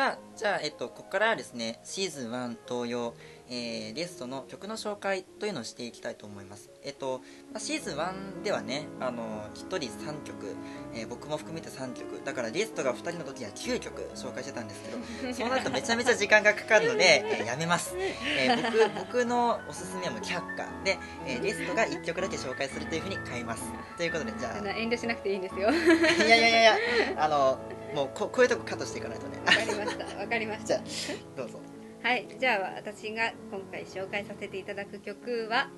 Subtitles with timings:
[0.00, 3.12] さあじゃあ、えっと、ここからはですねシーズン1同様、
[3.50, 6.70] えー、ゲストの曲の紹介というのをしていきたいと思います。
[6.82, 7.18] えっと、
[7.52, 10.56] まあ、シーズン1ではねあの1人3曲、
[10.94, 20.66] えー、僕も含めて3曲だからゲストが2人の時は9曲紹介してたんですけど そうなるとめちゃめちゃ時間がかかるので、えー、やめます、えー僕僕のおすすめはもう却下。
[20.82, 20.96] で、
[21.26, 23.64] えーゲストが1曲だけ紹介するというふうに変えます。
[23.98, 24.58] ということでじゃあ。
[24.60, 25.68] あの遠慮しなくていいんですよ。
[25.70, 26.76] いやいやいや
[27.22, 27.58] あの
[27.94, 29.38] もうここういうとこカットしていかないとね。
[29.44, 30.16] かりました。
[30.18, 30.86] わかりまし じゃたあ
[31.36, 31.60] どうぞ。
[32.02, 32.28] はい。
[32.38, 35.70] じゃあ私が今回紹介させていただく曲は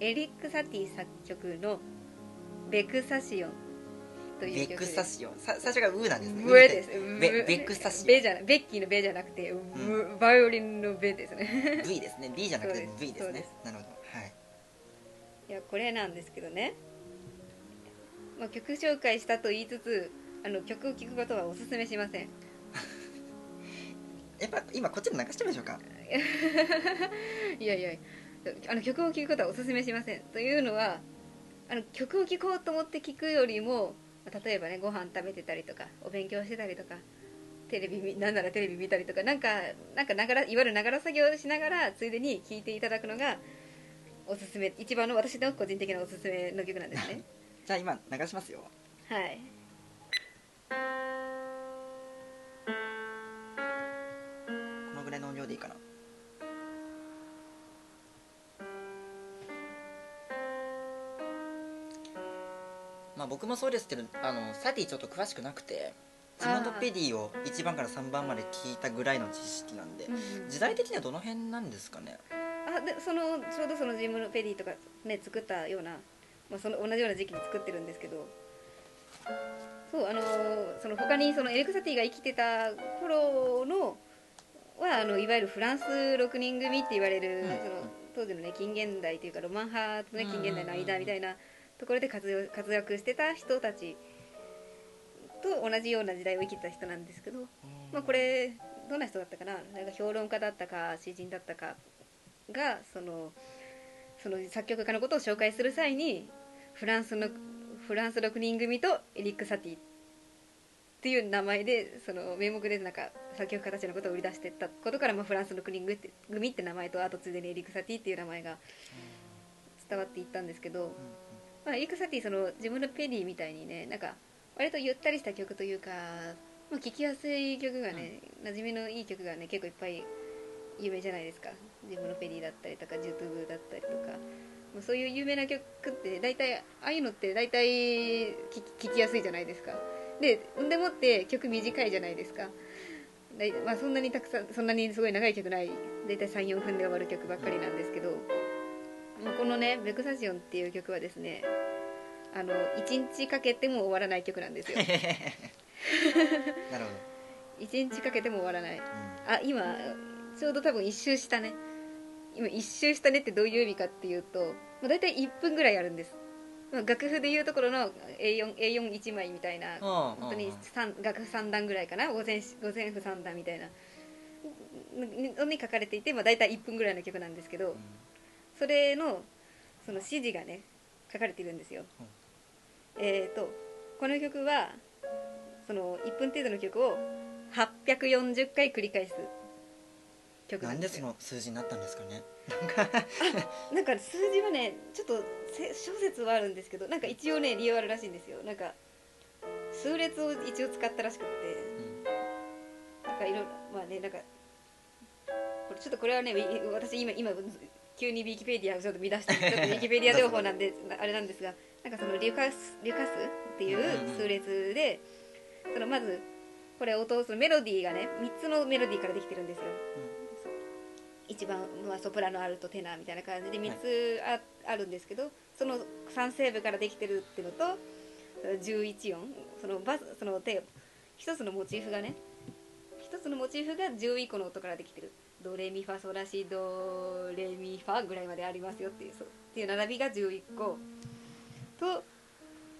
[0.00, 1.80] エリック・サティ作曲の
[2.70, 3.50] 「ベクサシオン」
[4.40, 4.90] とベいう曲です。
[4.90, 5.38] クサシオン。
[5.38, 6.44] さ最初がウーなんですね。
[6.44, 6.88] ブエです。
[6.88, 8.06] ベベクサシオン。
[8.06, 11.82] ベじゃないベッキーのベじゃなくて、ブバイオリンのベですね。
[11.86, 12.32] V ですね。
[12.34, 13.30] B じゃなくて V です。
[13.30, 13.46] ね。
[13.64, 13.88] なるほど。
[13.90, 14.32] はい。
[15.48, 16.74] いやこれなんですけどね、
[18.38, 20.12] まあ、曲紹介したと言いつつ
[20.44, 22.28] あの曲を聴くことはおすすめしません。
[24.40, 25.78] やっぱ今こっちで流してみましょうか。
[27.58, 27.92] いやいや。
[28.68, 30.22] あの曲を聴くことはおすすめしません。
[30.32, 31.00] というのは
[31.68, 33.94] あの曲を聴こうと思って聴くよりも
[34.44, 36.96] 例えばねご飯食べてたりとかお勉強してたりとか
[37.68, 39.48] テレビ見なんならテレビ見たりとかなんか
[39.94, 43.38] なんかながらいわゆるながら作業をしながらついでに聴いていただくのが
[44.26, 47.22] おすすめ一番の私の個人的なおすすめの曲なんですね。
[47.66, 48.64] じゃあ今流しますよ。
[49.08, 49.38] はい。
[49.38, 49.59] こ
[54.94, 55.74] のぐらいの音量でいいかな。
[63.16, 65.92] まあ僕もそうですけどあのサティちょっと詳しくなくて
[66.38, 70.08] ジムドペディを1番から3番まで聞いたぐらいの知識なんで
[70.48, 72.16] 時代的にはどの辺なんですかね？
[72.66, 74.70] あでそのちょうどそのジムのペディとか
[75.04, 75.98] ね作ったような、
[76.48, 78.26] まあ、その同じような時期に作ってるんですけど
[79.90, 80.20] そうあの
[80.80, 83.96] その他にそのエレクサティが生きてた頃の
[84.78, 87.48] はあのいわゆるフランス6人組って言われる、うん。
[87.48, 90.30] その当時のね近現代というかロマン派とねうん。
[90.30, 91.36] 近現代の間みたいな
[91.78, 93.96] ところで活用活躍してた人たち
[95.42, 97.40] と同じような時代を生きてた人なんですけど、
[97.92, 98.52] まあ、これ
[98.88, 99.54] どんな人だったかな？
[99.72, 101.76] なんか評論家だったか詩人だったか
[102.52, 103.32] がその
[104.22, 106.28] その作曲家のことを紹介する際に
[106.74, 107.28] フランスの
[107.86, 109.78] フランス6人組とエリック・サティっ
[111.02, 118.58] ていう名前でその名目でなんか作曲家たちのことを売り出していったことから、まあ、フランス6人組って組って名前とあとついでにエリック・サティっていう名前が
[119.88, 120.92] 伝わっていったんですけど、
[121.64, 124.14] まあ、エリック・サティその自分のペディみたいにねなんか
[124.56, 125.90] 割とゆったりした曲というか、
[126.70, 130.04] まあ、聴きやすい曲がね、馴染みのいい曲がね結構いっぱい
[130.78, 131.48] 有名じゃないですか。
[131.88, 134.18] 自分のペディだったりとかジュトゥブだったりとか
[134.80, 139.72] そういう有名な曲って大体ああいうのって大体聴き聴きやすいじゃないですか。
[140.20, 142.48] ででもって曲短いじゃないですか。
[143.36, 145.70] だいまあ、そんなにたくさんそんなにすごい長い曲ない
[146.08, 148.10] 大体34分で終わる曲ばっかりなんですけど、
[149.24, 151.42] まあ、このね「ベクサシオン」っていう曲はですね
[152.34, 154.78] あの1日かけても終わらない曲なんですよ。
[156.70, 156.90] なるほ
[157.60, 158.78] 1日かけても終わらない。
[158.78, 158.84] ど、
[159.26, 159.76] あ今
[160.38, 161.52] ちょうど多分一周したね
[162.36, 164.40] 今一周したねってどういう意味かっていうと、
[164.80, 166.16] まあ、大体1分ぐらいあるんです、
[166.72, 170.52] まあ、楽譜でいうところの A4 A41 枚みたいなうん本当に
[171.02, 172.12] 楽譜3段ぐらいかな？
[172.12, 173.68] 五線五線譜3段みたいな。
[174.94, 177.76] のに書かれていて、まあ、大体1分ぐらいの曲なんですけど
[178.58, 179.22] それの
[179.84, 180.60] その指示がね
[181.12, 181.84] 書かれているんですよ、
[182.98, 183.50] えっ、と
[183.98, 184.70] この曲は
[185.66, 186.96] その1分程度の曲を
[187.54, 189.14] 840回繰り返す
[190.50, 192.22] 曲ななんんでその数字になったんですかね？
[193.72, 198.42] なんか数字はねちょっとせ諸説はあるんですけどなんか一応ね理由あるらしいんですよ。
[198.42, 198.74] なんか
[199.72, 201.30] 数列を一応使ったらしくって。
[203.08, 204.18] なんかいろいろまあねなんか
[205.68, 206.34] これちょっとこれはね
[206.72, 207.30] 私今今
[207.96, 213.10] 急にウィキペディアをちょっと見出して ちょっとウィキペディア情報なんであれなんですがなんかそのリュカスリュカス
[213.54, 215.00] っていう数列で
[215.74, 216.18] そのまず
[216.78, 219.64] これ音そのメロディーがね3つのメロディーからできてるんですよ
[221.30, 225.76] 一番、まあ、ソプラノアルトテナーみたいな感じで3つあ,、あるんですけどその
[226.14, 227.78] 3声部からできてるっていうのと
[228.42, 229.28] その11音。
[229.60, 230.62] そのバスその手
[231.16, 232.14] 一つのモチーフがね
[232.98, 235.12] 一つのモチーフが11個の音からできてる。
[235.42, 240.76] ドレミファソラシドレミファぐらいまでありますよっていうそうっていう並びが11個。
[241.78, 242.02] と、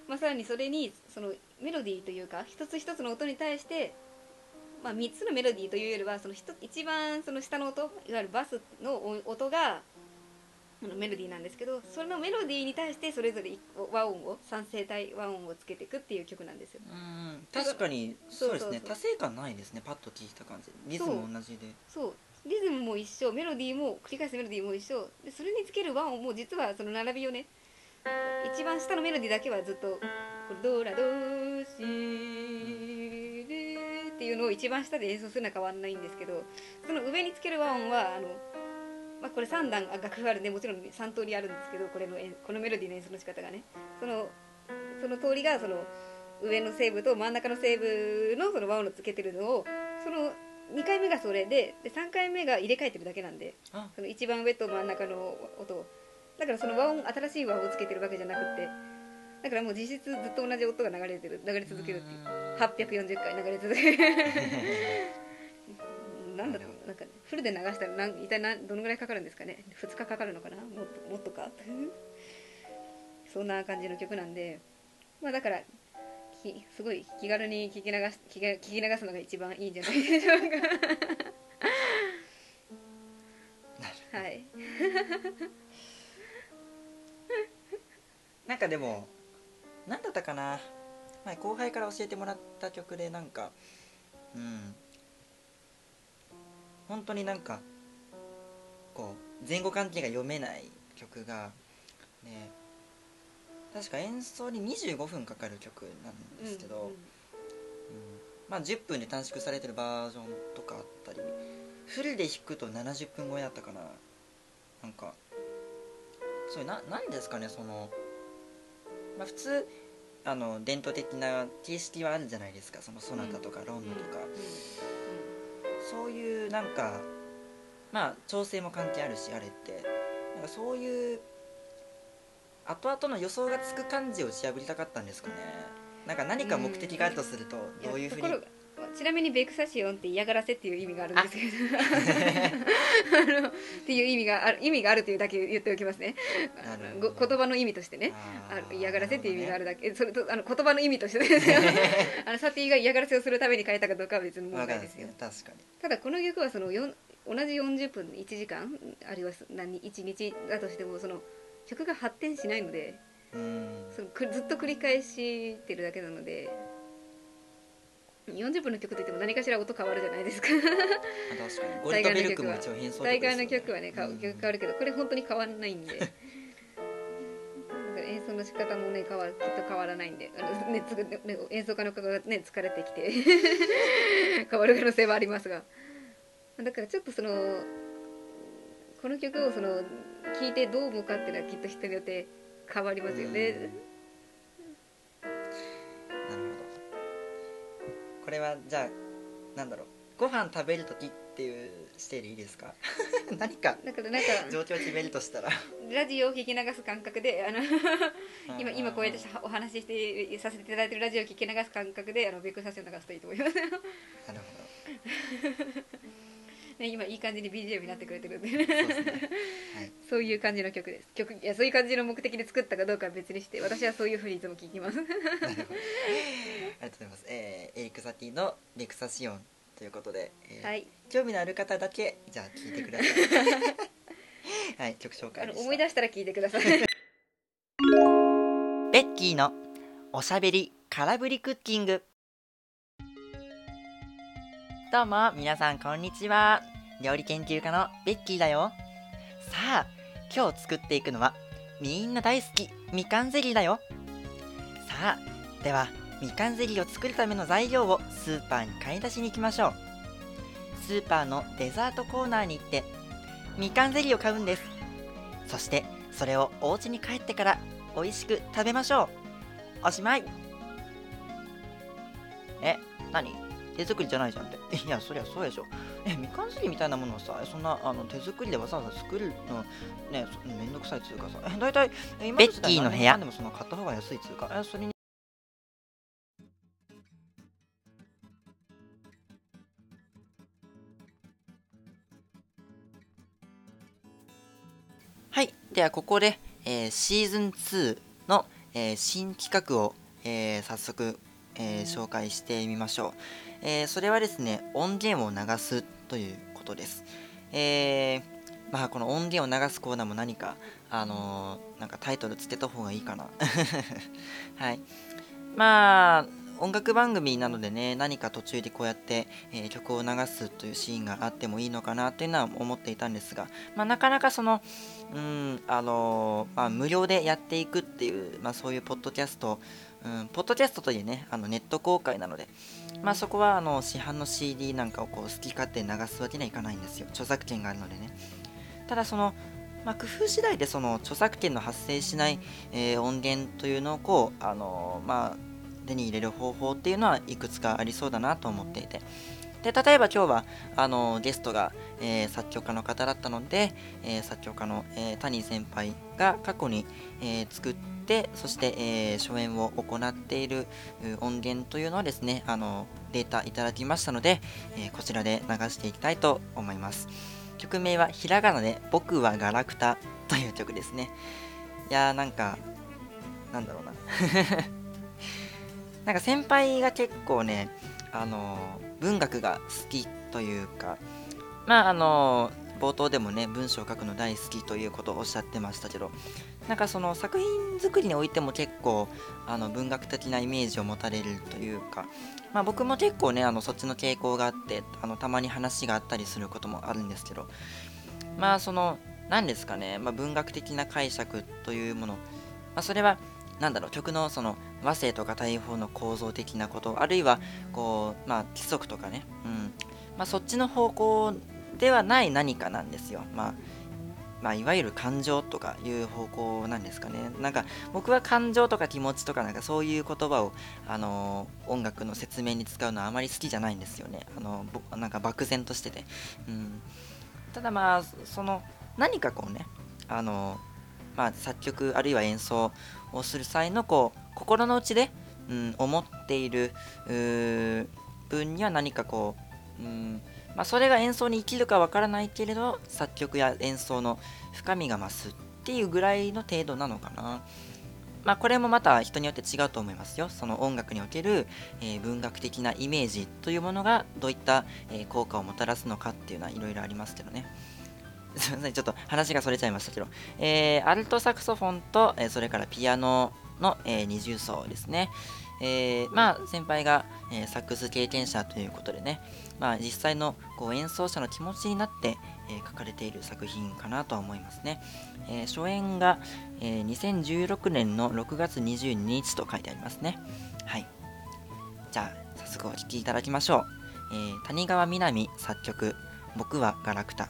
[0.08, 1.32] まあ、さらにそれにその
[1.62, 3.94] メロディーというか一つ一つの音に対して
[4.82, 9.82] まあ、3つのメロディーというよりはその一一番その下の音いわゆるバスの音が
[10.80, 13.58] メロディーなんですけどそのメロディーに対してそれぞれ
[13.92, 16.80] 和音を三声帯和音をつけていくっていう曲なんですよ。
[16.90, 18.80] うん確かにそうですね。
[18.80, 19.82] 達成感ないですね。
[19.84, 20.70] パッと聞いた感じ。
[20.86, 21.66] リズムも同じで。
[21.86, 22.14] そう。
[22.46, 25.10] リズムも一緒メロディーも繰り返すメロディーも一緒。
[25.22, 27.44] でそれにつける和音も実はその並びをね
[28.54, 30.00] 一番下のメロディーだけはずっと
[30.62, 30.96] ドラド
[31.64, 32.29] シレ
[34.20, 36.44] っていうのを一番下で演奏するのは変わらないんですけど
[36.86, 38.28] その上につける和音はあの、
[39.22, 43.64] まあ、これ3段あ楽譜があるんでもちろん3通りあるんですけどこれの演このメロディーの演奏の仕方がね。
[43.98, 44.28] その
[45.00, 45.82] その通りがその
[46.42, 49.64] 上のセーブと真ん中のセーブのその和音をつけてるのを
[50.04, 50.32] その
[50.78, 53.88] 2回目がそれでで3回目が入れ替えてるだけなんであ。
[53.96, 55.74] その一番上と真ん中の音。
[55.76, 55.86] を
[56.38, 58.68] だからその和音新しい和音をつけてるわけじゃなくって
[59.42, 62.18] だからもう実質ずっと同じ音が流れてる流れ続けるっていう。
[62.58, 63.98] 840回流れ続ける。
[66.36, 69.64] なんだろうなんか、ね、フルで流したらなん一体なんどのぐらいかかるんですかね。
[69.74, 70.56] 2日かかるのかな？
[70.56, 71.50] もっともっとか？
[73.32, 74.60] そんな感じの曲なんで。
[75.20, 75.62] まあだから
[76.42, 80.46] きすごい気軽に聞き流し聞き聞き流すのが一番いいんじゃないでしょうか。
[84.18, 84.44] はい。
[88.46, 89.08] なんかでも
[89.86, 90.58] 何だったかな？
[91.24, 93.50] 前後輩から教えてもらった曲でなんか
[94.34, 94.74] うん。
[96.88, 97.60] 本当になんか
[98.94, 100.64] こう前後関係が読めない
[100.96, 101.50] 曲が
[102.24, 102.50] ね。
[103.72, 106.94] 確か演奏に25分かかる曲なんですけど、うんうんうん。
[108.48, 110.24] まあ、10分で短縮されてるバージョン
[110.56, 111.20] とかあったり
[111.86, 113.80] フルで弾くと70分超えだったかな。
[114.82, 115.14] なんか
[116.48, 117.88] それな何ですかねその、
[119.20, 119.68] まあ、普通
[120.24, 122.80] あの伝統的な形式はあるじゃないですか。
[122.80, 124.18] そのソナタとかロンドとか、
[125.90, 127.00] そういうなんか
[127.92, 129.82] まあ調整も関係あるしあれって。
[130.34, 131.20] なんかそういう
[132.64, 135.34] 後々の予想がつく感じを打ち破りたかったんですかね。
[136.06, 138.28] なんか何か目的があるとするとどういうふうに
[138.96, 143.52] ちなみにベクサシオンって嫌がらせっていう意味があるんですけどあのっ
[143.86, 146.14] ていう意味がある意味があるというだけ言っておきますね。
[146.64, 147.14] なるほど。
[147.14, 148.12] ご言葉の意味としてね。
[148.50, 151.56] あーある嫌がらせっていう意味があるだけそれとあの言葉の意味としてですよ
[152.26, 155.14] あのサティが嫌がらせをするために変えたかどうかは別の問題ですよね。
[155.18, 155.58] 確かに。
[155.80, 156.82] ただこの曲はその同じ
[157.26, 158.72] 40分1時間
[159.08, 161.20] あるいは何1日だとしてもその
[161.66, 162.98] 曲が発展しないので
[163.32, 163.68] うん。
[163.94, 166.50] そのくずっと繰り返してるだけなので
[168.28, 170.48] 40分の曲といっても何かしら音変わるじゃないですか。
[171.82, 176.12] ゴルトベルクも一応変奏曲大概の曲はね曲変わるけどこれ本当に変わらないんで。
[178.02, 180.30] 演奏の仕方もね変わるきっと変わらないんで。
[180.38, 181.20] あの、ね、つぐね
[181.50, 183.10] 演奏家の方がね疲れてきて。
[184.50, 185.64] 変わる可能性はありますが。
[186.58, 187.30] だからちょっとその
[189.00, 189.82] この曲をその
[190.38, 192.28] 聴いてどう思うかっていうのはきっと人によって
[192.72, 193.70] 変わりますよね、
[198.30, 199.86] これはじゃあなんだろう。
[200.16, 202.74] ご飯食べる時っていう指定でいいですか？
[203.36, 205.48] 何かだからなんか状況を決めるとしたら。
[205.90, 207.58] ラジオを聞き流す感覚であの
[208.56, 213.54] 今今こうやってお話ししてさせていただいてるラジオを聞き流す感覚であのベックサシを流すといいと思います。
[213.56, 213.72] なるほ
[216.80, 218.48] ね今いい感じに BGM になってくれてるんで。
[218.50, 219.12] どそうですね。
[219.76, 219.92] はい。
[220.08, 221.08] そういう感じの曲です。
[221.14, 224.96] 曲いやそういう感じの目的で作ったかどうかは別にして私はそういうふうにいつも聞きます。
[224.96, 225.56] なるほどあり
[226.80, 229.40] がとうございます、えーエリクサティのレクサシオン
[229.76, 230.86] ということで、えーはい。
[231.08, 233.76] 興味のある方だけじゃあ聞いてください。
[234.78, 235.60] はい曲紹あ介でした。
[235.60, 236.62] の思い出したら聞いてください。
[238.92, 239.52] ベッキーの
[240.12, 242.02] おしゃべり空振りクッキング
[244.92, 246.62] どうも皆さんこんにちは。
[247.00, 248.72] 料理研究家のベッキーだよ。
[249.42, 249.86] さあ
[250.34, 251.32] 今日作っていくのは
[251.80, 253.78] みんな大好きみかんゼリーだよ。
[254.88, 255.86] さあでは
[256.20, 259.74] みかんゼリーを作るための材料をスーパーに買い出しに行きましょう。
[260.82, 262.82] スーパーのデザートコーナーに行って
[263.58, 264.62] みかんゼリーを買うんです。
[265.46, 267.58] そしてそれをお家に帰ってから
[267.94, 269.08] 美味しく食べましょ
[269.84, 269.86] う。
[269.86, 270.24] おしまい。
[272.60, 272.76] え
[273.12, 273.49] 何？
[273.80, 274.58] 手作りじゃないじゃんって。
[274.76, 275.64] いやそりゃそうでしょ。
[276.04, 279.64] えみかんゼリーみたいなものをさそんなあの手作りでわざわざ作るの
[280.10, 281.38] ねそめんどくさいっつうかさ。
[281.46, 283.12] え大体え今の部屋。
[283.12, 284.48] 何でもその買った方が安いっつうか。
[284.52, 284.90] えそれに。
[295.30, 295.54] はい。
[295.72, 298.44] ではここで、えーシーズン2の、
[298.74, 299.94] えー新企画を、
[300.24, 301.18] えー早速、
[301.54, 303.12] えー紹介してみましょう、
[303.62, 307.04] えーそれはですね音源を流すということです、
[307.52, 308.40] えー
[308.72, 310.56] まあこの音源を流すコーナーも何か
[310.90, 313.28] あのー、なんかタイトルつけた方がいいかな。
[314.56, 314.80] はい。
[315.56, 316.26] まあ
[316.60, 324.60] 音楽番組なのでね何か途中でこうやって、えー、曲を流すというシーンがあってもいいのかなというのは思っていたんですが、まあ、なかなかその
[325.14, 329.58] うんあのー、まあ、無料でやっていくっていう、まあ、そういうポッドキャスト
[330.02, 332.48] うん、ポッドキャストというね、あのネット公開なので、
[333.02, 337.06] まあそこはあの市販の CD なんかをこう好き勝手に流すわけにはいかないんですよ。
[337.10, 338.10] 著作権があるのでね。
[338.88, 339.34] ただその、
[339.84, 342.38] まあ、工夫次第でその著作権の発生しない、
[342.72, 345.49] えー、音源というのをこう、あのー、まあ、
[345.86, 349.00] 手に入れる方法っていうのはいくつかありそうだなと思っていて。
[349.62, 350.44] で例えば今日は
[350.74, 356.86] あのゲストが、えー、作曲家の方だったので、えー、作曲家の、えー、谷先輩が過去に、
[357.20, 357.74] え作っ
[358.06, 360.66] てそして、え初演を行っている
[361.20, 364.40] 音源というのをですねあのデータいただきましたので、
[364.78, 367.08] えこちらで流していきたいと思います。
[367.58, 371.10] 曲名はひらがなで僕はガラクタという曲ですね。
[371.90, 372.56] いやーなんか、
[373.52, 373.92] なんだろうな。
[376.10, 377.68] なんか先輩が結構ね、
[378.10, 378.58] あの、
[378.98, 380.98] 文学が好きというか、
[381.68, 382.50] まああの、
[382.80, 386.10] 冒頭でもね、文章を書くの大好きということをおっしゃってましたけど、
[386.66, 389.06] なんかその作品作りにおいても結構
[389.46, 392.06] あの文学的なイメージを持たれるというか、
[392.52, 397.48] まあ、僕も結構ねあのそっちの傾向があってあのたまに話があったりすることもあるんですけど
[398.36, 398.98] まあその
[399.28, 402.18] 何ですかね、まあ、文学的な解釈というもの、ま
[402.76, 403.18] あ、それは
[403.60, 407.38] 何だろう曲のその和声とか大砲の構造的なことあるいは
[407.72, 409.72] こう、まあ、規則とかね、うん
[410.16, 411.34] まあ、そっちの方向
[411.78, 413.22] ではない何かなんですよ。
[413.34, 413.54] まあ
[414.42, 417.30] まあ、いわゆる感情とかいう方向なんですかね。
[417.40, 420.52] なんか僕は感情とか気持ちとかなんかそういう言葉を、
[420.88, 424.26] あの、音楽の説明に使うのはあまり好きじゃないんですよね。
[424.36, 426.04] あのー、なんか漠然としてて。
[426.48, 426.80] うん、
[427.52, 428.62] ただまあその
[428.96, 429.66] 何かこうね、
[430.08, 430.58] あの、
[431.20, 432.72] まあ、作曲あるいは演奏
[433.12, 435.10] をする際のこう心の内で、
[435.50, 436.72] うん、思っている
[438.30, 439.36] 分には何かこ
[439.78, 440.22] う、うん
[440.56, 444.18] まあ、それが演奏に生きるかわからないけれど作曲や演奏の
[444.54, 447.42] 深みが増すっていうぐらいの程度なのかな。
[448.24, 450.28] まあ、これもまた人によって違うと思いますよ。
[450.30, 451.46] その音楽における、
[451.80, 457.46] えー、文学的なイメージというものがどういった、えー、効果をもたらすのかっていうのはいろいろありますけどね。
[458.36, 460.06] すみません、ちょっと話がそれちゃいましたけど、
[460.38, 465.10] えー、アルトサクソフォンと、えそれからピアノの、え二重奏ですね。
[465.62, 469.20] えまあ、先輩が、えサックス経験者ということでね、
[469.58, 472.16] まあ、実際のこう演奏者の気持ちになって、
[472.48, 474.80] えー、書かれている作品かなとは思いますね。
[475.28, 476.18] えー、初演が、
[476.60, 480.18] えー、2016年の6月22日と書いてありますね。
[480.64, 480.86] はい。
[481.92, 483.66] じゃあ、早速お聴きいただきましょう。
[484.12, 485.94] えー、谷川みなみ作曲、
[486.36, 487.28] 僕はガラクタ。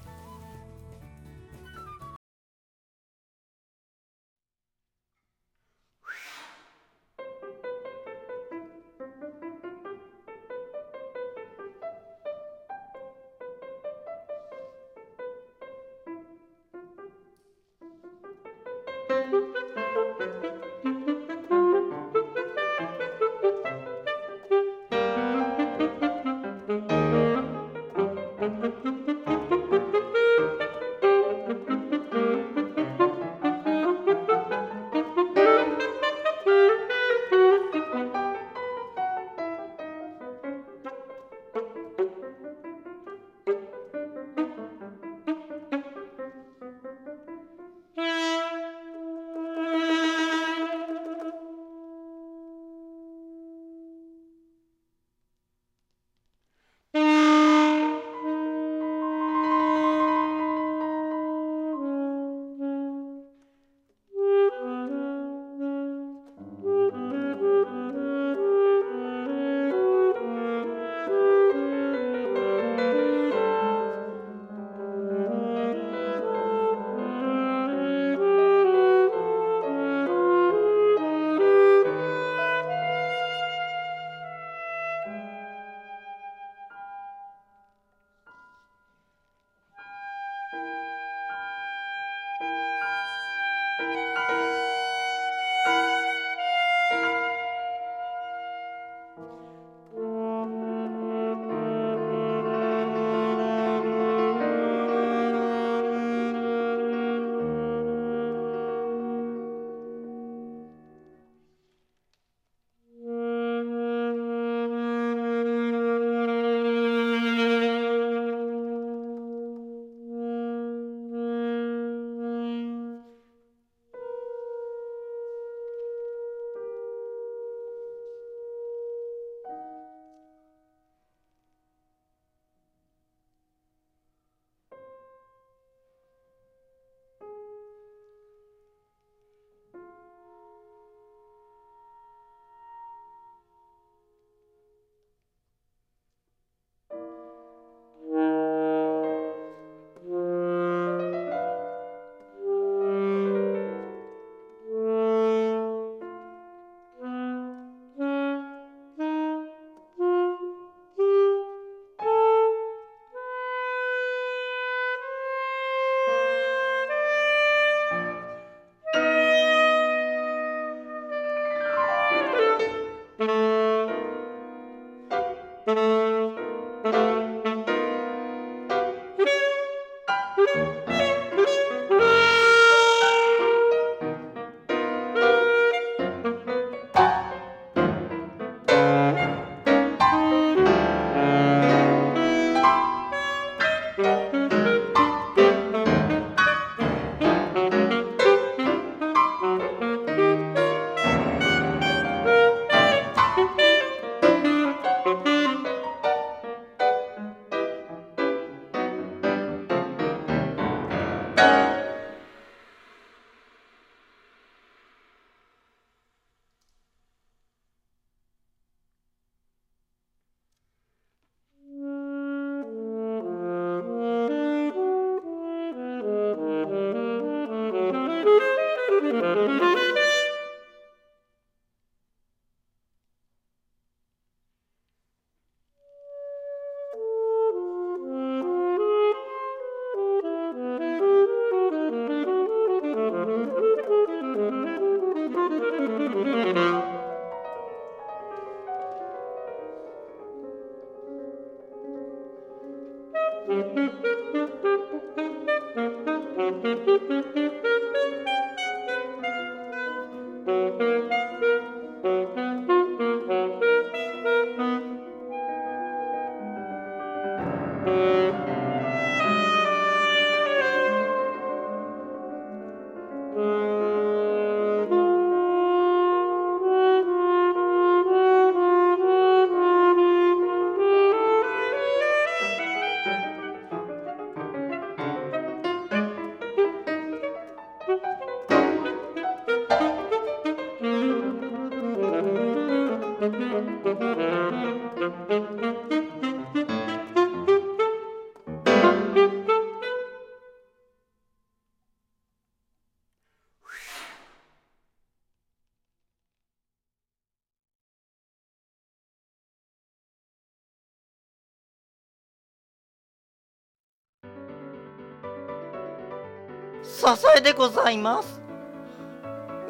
[317.40, 318.40] でございます。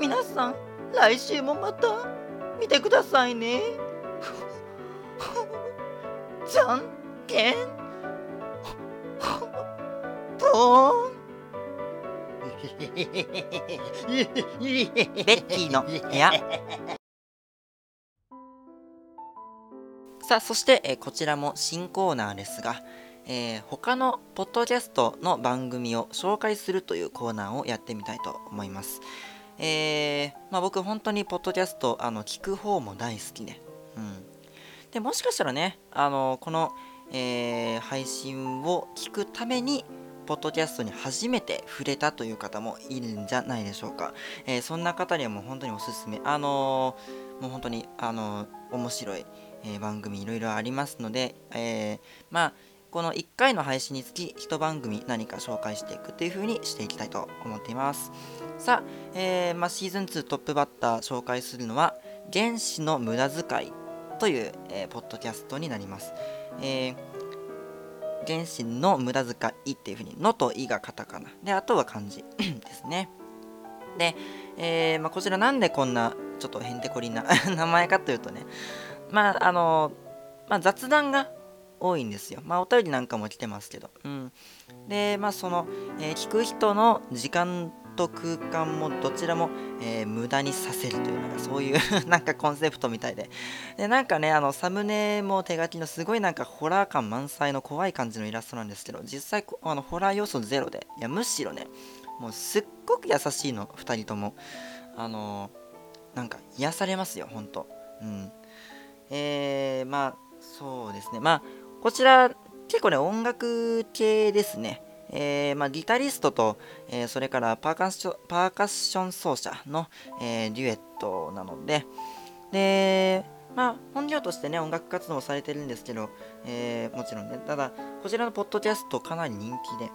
[0.00, 0.54] 皆さん
[0.94, 1.88] 来週もまた
[2.60, 3.60] 見てくださいね。
[6.50, 6.82] じゃん
[7.26, 7.54] けん。
[10.38, 11.10] ぽん
[12.80, 12.92] ベッ
[15.46, 16.32] キーの部屋。
[20.22, 22.80] さあそして、えーこちらも新コーナーですが、
[23.30, 29.00] えー他のポッドキャストの番組を紹介するというコーナーをやってみたいと思います。
[29.56, 33.62] えーまあ、僕本当にポッドキャストあの聞く方も大好きで、
[33.96, 34.24] うん、
[34.90, 36.72] でもしかしたらねあのこの、
[37.12, 39.84] えー配信を聞くために
[40.26, 44.12] ポッドキャストに初めて触れたという方もいるんじゃないでしょうか、
[44.46, 46.20] えーそんな方にはもう本当におすすめ。
[46.24, 46.96] あの
[47.40, 49.24] もう本当にあの面白い、
[49.64, 52.52] え番組いろいろありますので、えまあ
[52.90, 58.10] この1回の配信につき1番組何か紹介していくという風にしていきたいと思っています。
[58.58, 61.94] さあ、えーまあ、シーズン2トップバッター紹介するのは
[62.32, 63.72] 原子の無駄遣い
[64.18, 66.12] という、えーポッドキャストになります、
[66.60, 66.96] えー
[68.26, 71.30] 原子の無駄遣いっていう風に「の」と「い」がカタカナ。
[71.42, 73.08] であとは漢字 ですね。
[73.98, 74.14] で、
[74.58, 77.24] えーまあ、こちらなんでこんなちょっとへんてこりな
[77.56, 78.44] 名前かというとね
[79.10, 79.92] まああの
[80.48, 81.30] まあ、雑談が
[81.80, 82.40] 多いんですよ。
[82.44, 83.90] まあ、お便りなんかも来てますけど。
[84.04, 84.32] うん。
[84.88, 85.66] で、まあ、その、
[85.98, 89.50] えー聞く人の時間と空間もどちらも、
[89.82, 93.30] えー無駄にさせるという、なんかそういう なんかコンセプトみたいで。
[93.76, 101.66] で、なんかね、あの、サムネも手書きのすごいなんかホラー感満載の怖い感じのイラストなんですけど、実際、あのホラー要素ゼロで、いや、むしろね、
[102.20, 104.34] もうすっごく優しいの、2人とも。
[104.96, 105.60] あのー
[106.12, 107.68] なんか癒されますよ、ほんと。
[108.02, 108.32] うん。
[109.10, 111.20] えー、まあ、そうですね。
[111.20, 111.42] まあ、
[111.82, 112.30] こちら、
[112.68, 114.82] 結構ね、音楽系ですね。
[115.12, 119.88] えーまあ、ギタリストと、えーそれからパーカッションパーカッション奏者の、
[120.20, 121.86] えーデュエットなので、
[122.52, 123.24] で、
[123.56, 126.10] まあ、本業としてね、音楽活動をされてるんですけど、
[126.46, 129.90] えもちろんね、ただ、こちらのポッドキャストかなり人気で、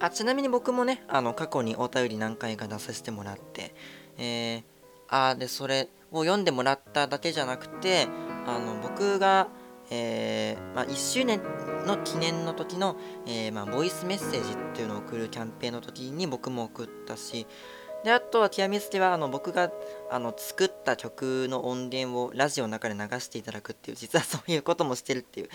[0.00, 3.74] あちなみに僕もね、あの過去にお便り何回か出させてもらって、
[4.16, 4.64] え
[5.08, 8.08] あでそれを読んでもらっただけじゃなくて
[8.46, 9.48] あの僕が、
[9.90, 11.40] えーまあ、1周年
[11.86, 17.46] の記念の時の、えーまあ、ボイスメッセージっていうのを送るキャンペーンの時に僕も送ったし
[18.04, 19.70] であとは極めつけはあの僕が
[20.10, 25.48] あの作った曲の音源をラジオの中で流していただくっていう実は そういうこともしてるっていう。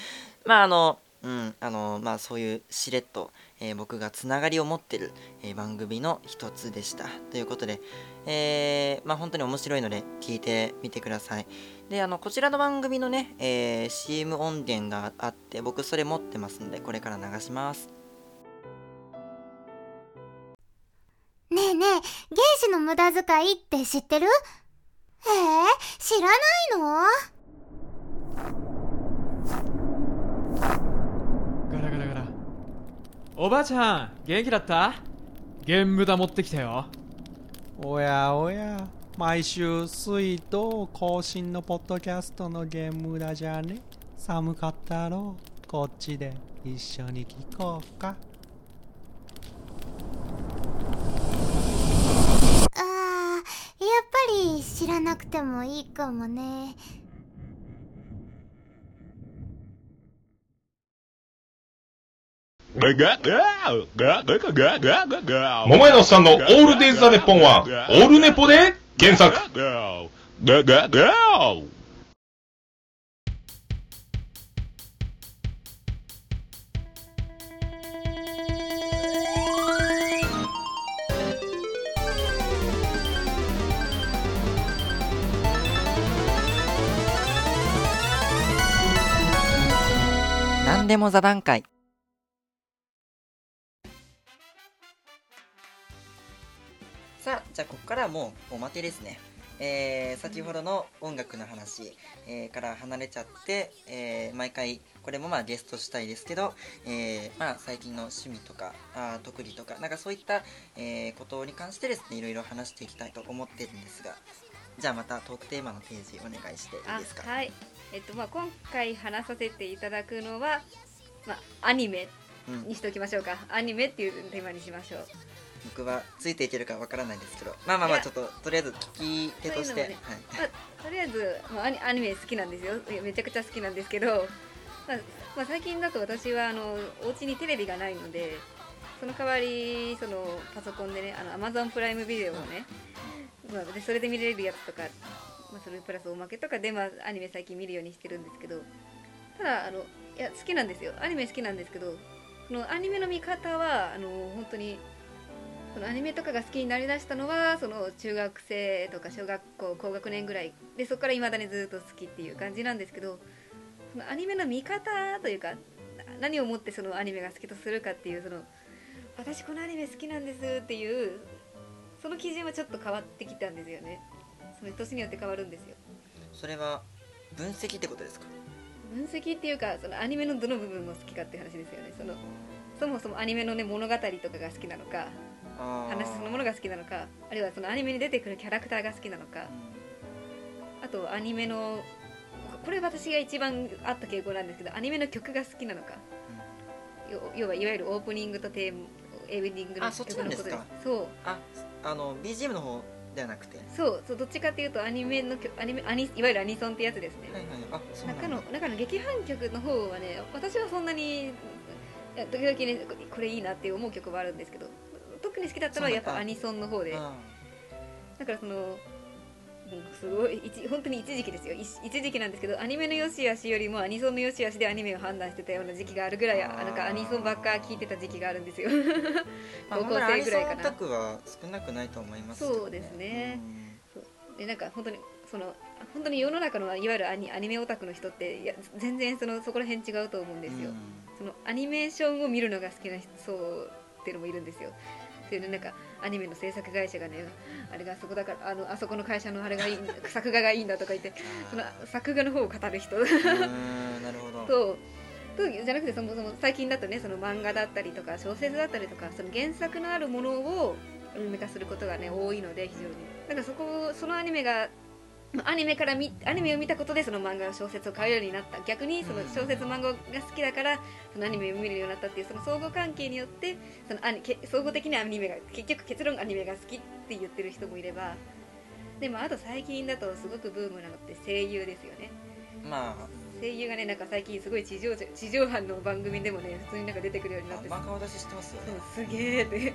[0.45, 7.05] まああのうんあのまあそういうしれっと、えー僕がつながりを持ってる、えー番組の一つでした。
[7.31, 7.81] ということで、
[8.27, 11.47] えーまあ本当に面白いので聞いてみてください。
[11.89, 17.89] であのこちらの番組のね、えー CM 音源があって僕それ持ってますんでこれから流します。
[21.51, 22.01] ねえねえ、原
[22.59, 24.25] 子の無駄遣いって知ってる？
[24.25, 24.29] え
[25.29, 25.33] え
[25.99, 26.37] 知らない
[26.71, 27.05] の？
[31.71, 32.25] ガラガラガラ。
[33.37, 34.95] おばあちゃん元気だった？
[35.63, 36.87] ゲーム無駄持ってきたよ。
[37.77, 43.77] おやおや毎週水と更新のポッドキャストのゲームだじゃね？
[44.17, 45.37] 寒かったろ？
[45.65, 46.33] こっちで
[46.65, 48.09] 一緒に聞こうか？
[48.09, 48.15] あ
[52.77, 54.17] あ、やっぱ
[54.57, 56.75] り知らなくてもいいかもね。
[62.77, 62.89] 桃
[65.87, 69.31] 屋のおっさんのオールデイズ・ザ・ネッポンは、オールネポで原作。
[90.65, 91.63] 何でも座談会
[97.55, 99.17] じゃあここからもうおまけですね。
[99.61, 101.95] えー先ほどの音楽の話、
[102.27, 106.53] えーから離れちゃって、えー毎回これもまあゲストしたいですけど、
[106.85, 110.43] えーまあ、最近の趣味とかあ特技とかなんかそういった、
[110.75, 114.13] えーことに関してですねいろいろ話していきたいと思ってるんですが。
[114.77, 117.23] じゃあまたトークテーマのページお願いしていいですか？
[117.23, 117.53] はい。
[117.93, 120.61] えっとまあ今回話させていただくのは
[121.25, 122.09] まあアニメ
[122.67, 123.37] にしておきましょうか。
[123.47, 125.07] アニメっていうテーマにしましょう。
[125.65, 129.97] 僕はついていけるかわからないですけどまあまあまあちょっととりあえず聞き手として、ね。
[130.01, 130.43] はい、ま
[130.79, 132.73] あ、とりあえず、まあ、アニメ好きなんですよ。
[133.01, 134.27] めちゃくちゃ好きなんですけど、
[134.87, 134.97] まあ
[135.35, 138.37] まあ、最近だと私はあのお家にテレビがないので
[138.99, 142.65] その代わりそのパソコンでねあの Amazon プライムビデオをね、
[143.51, 144.83] まあ、でそれで見れるやつとか、
[145.51, 148.61] まあ、それプラスおまけとかで、まあ、アニメ最近見るようにしてるんですけど
[149.37, 150.93] ただあのいや好きなんですよ。
[151.01, 151.93] アニメ好きなんですけど
[152.47, 154.79] そのアニメの見方はあの本当に
[155.75, 163.19] そのアニメとかが好きになりだしたのはその中学生とか小学校高学年ぐらいでそこからいまだにずっと好きっていう感じなんですけど
[163.91, 164.79] そのアニメの見方
[165.21, 165.57] というかな
[166.21, 168.41] 何をもってそのアニメが好きとするかっていうその
[169.17, 171.19] 私このアニメ好きなんですっていう
[172.01, 173.99] その基準はちょっと変わってきたんですよね。
[174.57, 175.75] その年によって変わるんですよ。
[176.31, 176.83] それは
[177.35, 178.27] 分析ってことですか？
[178.93, 181.93] 分析っていうかそのアニメのどの部分が好きかっていう話ですよね。
[181.97, 182.13] その
[182.79, 185.07] そもそもアニメのね物語とかが好きなのか
[185.57, 189.47] 話そのものが好きなのかあるいはそのアニメに出てくるキャラクターが好きなのか
[190.83, 191.79] あとアニメの
[192.63, 195.93] これ私が一番あった傾向なんですけどアニメの曲が好きなのか、
[197.11, 198.79] よ要はいわゆるオープニングとテーマ
[199.27, 200.63] エンディングのあそっちなんですか？
[200.83, 201.07] そう。
[201.25, 201.37] あ
[201.83, 202.81] あの BGM の方
[203.15, 203.59] ではなくて？
[203.75, 208.23] そうそうどっちかっていうとアニメの曲アニメアニいわゆるアニソンってやつですね、はいはいあそうなんだ。
[208.23, 211.31] 中の中の劇伴曲の方はね私はそんなに
[212.31, 214.67] 時々ねここれいいなって思う曲はあるんですけど
[215.25, 216.95] 特に好きだったのはやっぱアニソンの方で。
[216.95, 217.13] あ
[218.17, 218.77] だからその
[219.99, 221.53] すごい一本当に一時期ですよ。
[221.53, 228.69] 一一時期なんですけどアニメの良し悪しよりもアニソンの良し悪しでアニメを判断してたような時期があるぐらいなんかアニソンばっか聞いてた時期があるんですよ。
[229.69, 230.05] まあ高校生ぐらいかな。
[230.05, 233.39] 本当にアニソンオタクは少なくないと思いますけどそうですね。
[234.37, 234.99] でなんか本当に
[235.31, 235.55] その
[235.93, 240.71] 本当に世の中のいわゆるアニアニメオタクの人っていや全然そのそこら辺違うと思うんですよ、
[241.17, 244.71] そのアニメーションを見るのが好きな人そうっていうのもいるんですよ
[245.25, 247.25] っていうねなんかアニメの制作会社がね
[247.73, 251.13] あれがそこだからあのあそこの会社のあれがいい 作画がいいんだとか言って
[251.49, 252.97] その作画の方を語る人。
[252.97, 254.45] なるほど。
[254.75, 254.77] と
[255.35, 260.77] とじゃなくてそもそも最近だとねその漫画だったりとか小説だったりとかその原作のあるものを
[261.13, 262.95] アニメ化することがね多いので非常に。
[263.27, 264.69] だからそこそのアニメがまあ
[265.45, 268.61] アニメから見アニメを見たことでその漫画小説を買うようになった。
[268.61, 270.79] 逆にその小説漫画が好きだから
[271.13, 278.15] そのアニメを見るようになったっていうその相互関係によってそのアニけ総合的にアニメが結局結論アニメが好きって言ってる人もいれば
[278.99, 282.11] でもあと最近だとすごくブームなのって声優ですよね。
[282.63, 283.07] まあ。
[283.41, 288.55] 声優がねなんか最近すごい地上地上波の番組でもね普通になんか出てくるようになって漫画私知ってます。
[288.55, 289.73] よねすげえって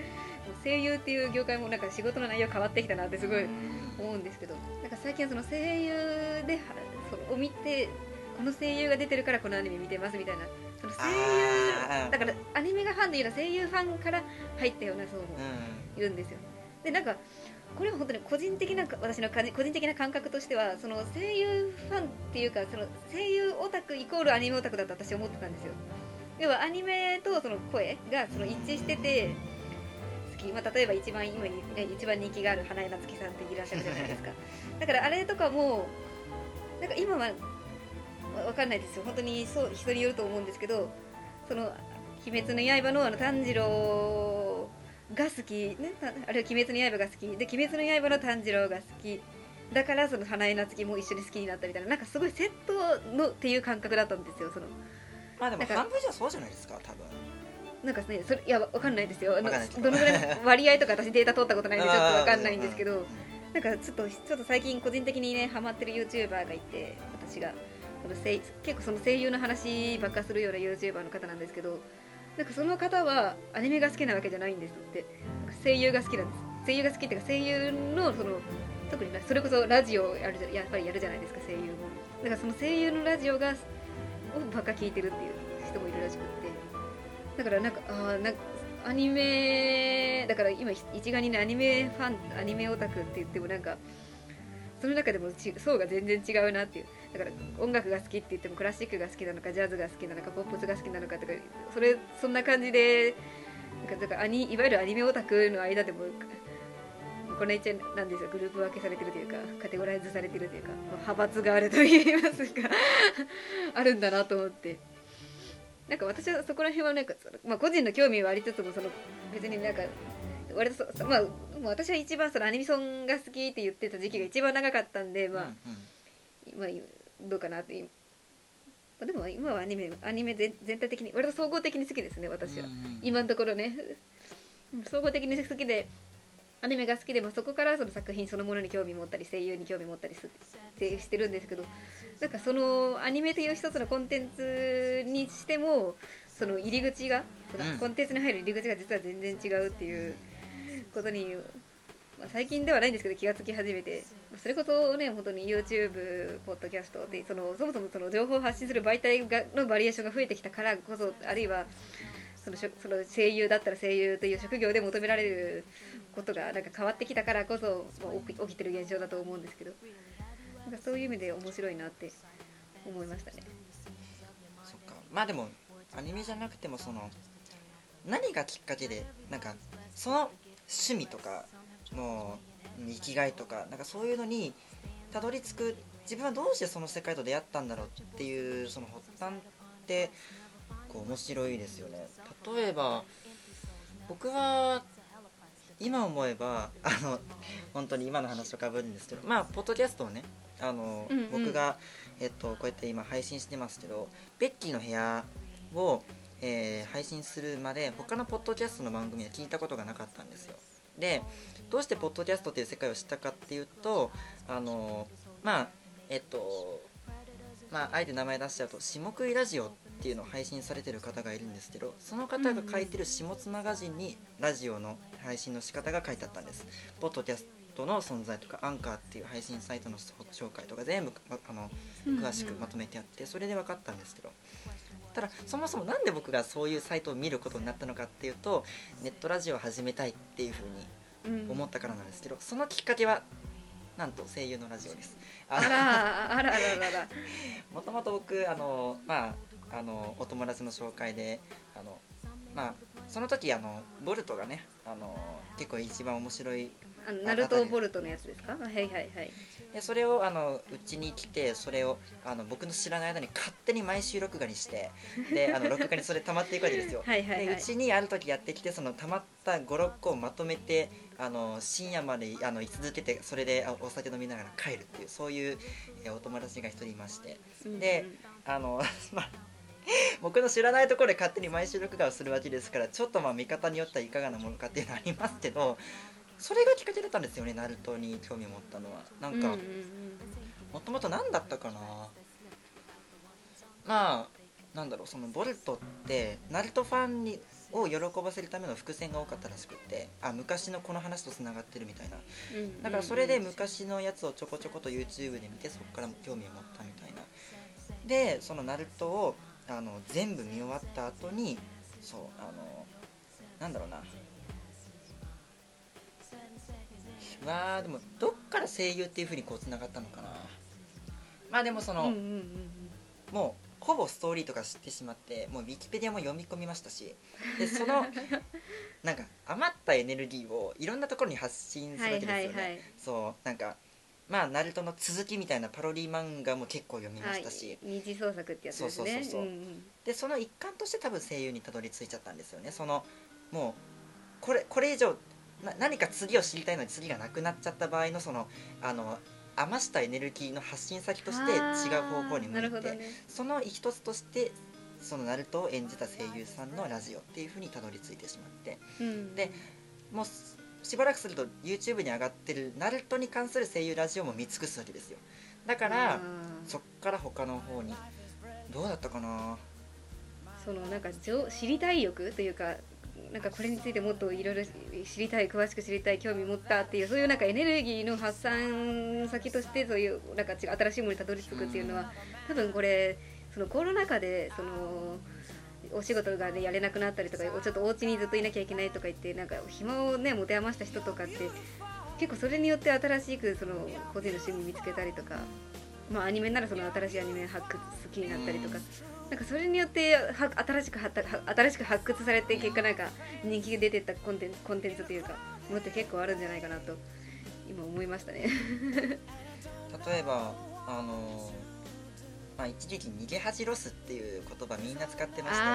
[0.64, 3.46] 声優っていう業界もなんか仕事の内容変わってきたなってすごい
[3.98, 6.59] 思うんですけどなんか最近はその声優で
[7.31, 7.88] を見て
[8.37, 10.42] この声優が出てるからこのアニメ見てますみたいな
[10.81, 14.22] その声優だからアニメがファンでいうのは声優ファンから
[14.59, 15.22] 入ったような層も
[15.96, 16.38] うんいるんですよ。
[16.83, 17.16] でなんか
[17.76, 25.72] これは本当に個人的な私の個人的な感覚としてはその声優ファンっていうかその声優オタクイコールアニメオタクだと私は思ってたんですよ。
[26.38, 29.60] 要はアニメとその声がその一致してて好
[30.40, 34.31] き、まあ、例えば一番今に、ね、一番人気がある花江夏樹さんっていらっしゃるじゃないですか。
[34.81, 35.87] だからあれとかも
[36.81, 37.31] なんか今は
[38.46, 39.03] わかんないですよ。
[39.05, 40.90] 本当にそう人によると思うんですけど
[41.48, 41.72] その
[42.26, 44.70] 「鬼滅の刃の」あの炭治郎
[45.14, 45.92] が好き、ね、
[46.26, 47.37] あるいは「鬼滅の刃」が好き。
[47.37, 49.20] で「鬼滅の刃」の炭治郎が好き。
[49.72, 51.90] だからその花江夏樹も一緒に好きになったみたいな。
[51.90, 54.66] なんかすごいセットのっていう感覚だったんですよその。
[55.38, 57.07] まあでも半分以上そうじゃないですか多分
[57.85, 59.37] なんかねそれいやわかんないですよ。
[59.37, 63.07] あのどのぐらいの 割合とか私データ取ったことないんでちょっとわかんないんですけど
[63.55, 67.53] なんかちょっとちょっと最近個人的にねハマってる YouTuber がいて私が。
[68.03, 71.81] その声結構その声優の話ばっかするような YouTuber の方なんですけど
[72.38, 75.05] なんかその方はアニメが好きなわけじゃないんですって。
[75.62, 76.40] 声優が好きなんです。
[76.66, 78.38] 声優が好きっていうか声優のその
[78.90, 81.66] 特になそれこそラジオやるじゃやっぱりやるじゃないですか声優も。
[82.23, 83.55] だからその声優のラジオがを
[84.53, 85.33] ばっか聞いてるっていう
[85.69, 86.49] 人もいるらしくって
[87.40, 88.40] だからなんかあなんか
[88.85, 93.79] アニメだから今一概にねアニメファンアニメオタクって言ってもなんか
[94.81, 96.87] その中でもち層が全然違うなっていう。
[97.12, 101.33] だから音楽が好きって言ってもクラシックが好きなのかジャズが好きなのかポップスが好きなのかとか
[101.74, 103.16] それそんな感じで
[103.88, 106.05] なんかだかアニいわゆるアニメオタクの間でも
[107.37, 110.68] この一応なんですよグループ分けされてるというかカテゴライズされてるというか
[111.03, 112.68] 派閥があると言いますか
[113.74, 114.79] あるんだなと思って。
[115.90, 118.88] なんか私はそこら辺はなんか、まあ、個人の興味はありつつもその
[119.35, 119.83] 別になんか
[120.55, 121.22] 割とそそまあ、
[121.64, 126.61] 私は一番そのアニメソンが好きって言ってた時期が一番長かったんで、まあうんうん。
[126.61, 126.68] まあ、
[127.29, 127.81] どうかなって。
[127.83, 127.88] ま
[129.03, 133.76] あでも今はアニメアニメ全全体的に割と総合的に好きですね私は、うんうん今のところね。
[134.74, 135.88] うん総合的に好きで
[136.62, 141.64] アニメが好きで、まあ、そこからその作品そのものに興味持ったり声優に興味持ったりしてるんですけど
[142.20, 145.96] なんかそのアニメという一つのコンテンツにしても
[146.28, 147.22] その入り口が、
[147.59, 147.78] うん。
[147.78, 150.14] コンテンツに入る入り口が実は全然違うっていう
[150.94, 151.35] ことに、
[152.18, 161.64] まあ、最近ではないんですけど気がつき始めてまあそれこそね本当に YouTube ポッドキャストでそのそもそもその情報を発信する媒体がのバリエーションが増えてきたからこそあるいは
[162.44, 165.64] そのしょその声優だったら声優という職業で求められる
[166.14, 169.72] ことがなんか変わってきたからこそ、まあ起き起きてる現象だと思うんですけど
[170.70, 172.12] なんかそういう意味で面白いなって
[172.87, 173.42] 思いましたね。
[174.62, 175.48] そっかまあでも
[175.96, 177.11] アニメじゃなくてもその
[178.06, 179.56] 何がきっかけでなんか
[179.96, 180.30] その
[180.68, 181.44] 趣味とか
[181.92, 182.38] も
[182.78, 184.52] う生きがいとかなんかそういうのに
[185.12, 189.37] たどり着く自分はどうしてその世界と出会ったんだろうっていうその発端っ
[189.87, 190.11] て
[190.88, 192.06] こう面白いですよね
[192.54, 193.02] 例えば
[194.09, 194.85] 僕は
[195.80, 197.18] 今思えばあの
[197.74, 200.22] 本当に今の話とかぶるんですけどまあポッドキャストをね
[200.61, 201.31] あの、うんうん。
[201.31, 201.77] 僕が、
[202.20, 205.25] えっと、こうやって今配信してますけどベッキーの部屋
[205.75, 206.03] を、
[206.40, 210.57] えー配信するまで他のポッドキャストの番組は聞いたことがなかったんですよ。
[210.99, 211.23] で
[211.70, 214.11] どうしてポッドキャストっていう世界を知ったかっていうと
[214.49, 215.09] あの
[215.42, 215.68] まあ
[216.09, 216.83] えっと
[217.70, 219.70] まああえて名前出しちゃうと下食いラジオっ
[220.03, 226.66] ていうのを配信されてる方がいるんですけどその方が書いてる下津マガジンにラジオの配信の仕方が書いてあったんです。
[227.01, 227.46] ポッドキャス
[227.81, 231.71] トの存在とかアンカーっていう配信サイトの紹介とか全部まあの
[232.07, 234.31] 詳しくまとめてあってそれで分かったんですけど。
[235.12, 238.64] ただそもそもなんで僕がそういうサイトを見ることになったのかっていうと
[239.03, 240.61] ネットラジオを始めたいっていうふ
[241.27, 243.23] うにうん思ったからなんですけどそのきっかけは
[243.99, 245.16] なんと声優のラジオです。
[245.49, 247.09] あらあらあらあら。
[247.75, 249.35] もともと僕あのま
[249.71, 251.40] ああのお友達の紹介で
[251.75, 251.99] あの
[252.55, 252.75] まあ
[253.09, 255.19] その時あのボルトがねあの
[255.59, 256.71] 結構一番面白い
[257.06, 258.52] あのナルトボルトのやつですか？
[258.52, 259.32] はいはいはい。
[259.72, 264.90] でそれをあのうちに来てそれをあの僕の知らない間に勝手に毎週録画にして
[265.32, 267.02] であの 録画にそれ溜まっていくわけですよ。
[267.06, 267.46] はいはいはい。
[267.46, 275.58] でうちにある時やってきてその溜まった56個をまとめてあの深夜まであの居続けてそれであお酒飲みながら帰るっていうそういう
[276.04, 277.38] えお友達が一人いまして。
[277.78, 278.06] で
[278.44, 278.82] あの
[279.12, 279.30] まあ
[280.20, 285.78] 僕の知らないところで勝手に毎週録画をするわけですからちょっとまあ見方によってはいかがなものかっていうのはありますけど
[286.40, 289.00] それがきっかけだったんですよねナルトに興味を持ったのは。
[289.20, 289.57] なんか
[290.72, 291.81] もともと何だったかな。
[293.87, 294.29] まあ
[294.74, 297.40] なんだろうそのボルトってナルトファンに
[297.72, 302.16] を喜ばせるための伏線が多かったらしくってあ昔のこの話とつながってるみたいな。
[302.57, 307.20] うんだからそれで昔のやつをちょこちょこと YouTube で見てそこから興味を持ったみたいな。
[308.07, 309.35] でそのナルトを
[309.68, 311.59] あの全部見終わった後に
[312.00, 312.87] そうあの
[313.59, 314.03] なんだろうな
[317.46, 320.29] わあでもどっから声優っていうふうにこうつながったのかな。
[321.50, 322.70] まあでもその、うんうんうん
[323.33, 327.14] もうほぼストーリーとか知ってしまってもうウィキペディアも読み込みましたし
[327.59, 328.05] でその
[329.03, 332.81] なんか余ったエネルギーをいろんなところに発信するわけですよね、はいはいはい。
[332.98, 333.76] そうなんか
[334.29, 339.12] まあナルトの続きみたいなパロディ漫画も結構読みましたし、はい、二次創作ってやつですね。
[339.12, 339.42] そうそうそうそう。
[339.42, 339.85] うんうん。
[340.05, 342.70] でその一環として多分声優にたどり着いちゃったんですよね。
[342.70, 343.05] その
[343.50, 343.74] もう
[344.40, 345.16] これこれ以上な
[345.79, 348.49] 何か次を知りたいのに次がなくなっちゃった場合のその
[348.83, 349.18] あの
[349.57, 353.01] 余したエネルギーの発信先として違う方向に向いて、ね。
[353.29, 354.53] その一つとして
[355.01, 358.79] そのナルトを演じた声優さんのラジオっていうふうにたどり着いてしまって。
[359.01, 359.35] うん。
[359.35, 359.51] で
[360.12, 360.31] もうし
[360.83, 365.18] しばらくすると YouTube に上がってるナルトに関する声優ラジオも見尽くすわけですよ。
[365.66, 366.20] だから
[366.66, 367.94] そっから他の方に
[368.73, 369.59] どうだったかな。
[370.64, 372.77] そのなんか知りたい欲というか
[373.33, 374.62] なんかこれについてもっといろいろ
[375.04, 382.12] 知りたい詳しく知りたい興味持ったっていうそういうなんかエネルギーの発散先としてそういうなんか違う新しいものにたどり着くっていうのは
[382.48, 383.18] 多分これ
[383.52, 385.18] そのコロナ禍でその
[385.92, 391.50] お仕事が、ね、やれなくなったりとかちょっとお家にずっといなきゃいけないとか言ってなんか暇をね持て余した人とかって
[392.18, 393.74] 結構それによって新しくその
[394.12, 395.37] 個人の趣味見つけたりとか
[396.11, 397.80] まあアニメならその新しいアニメ発掘好
[398.12, 398.78] きになったりとか。
[399.31, 403.09] なんかそれによっては新しく発は新しく発掘されて結果なんか
[403.45, 405.35] 人気が出てったコンテンツコンテンツというか
[405.69, 406.97] ものって結構あるんじゃないかなと
[407.69, 408.49] 今思いましたね。
[410.07, 410.53] 例えば
[410.87, 411.53] あの
[412.59, 415.71] まあ、一時期逃げ恥ロスっていう言葉みんな使ってましたよ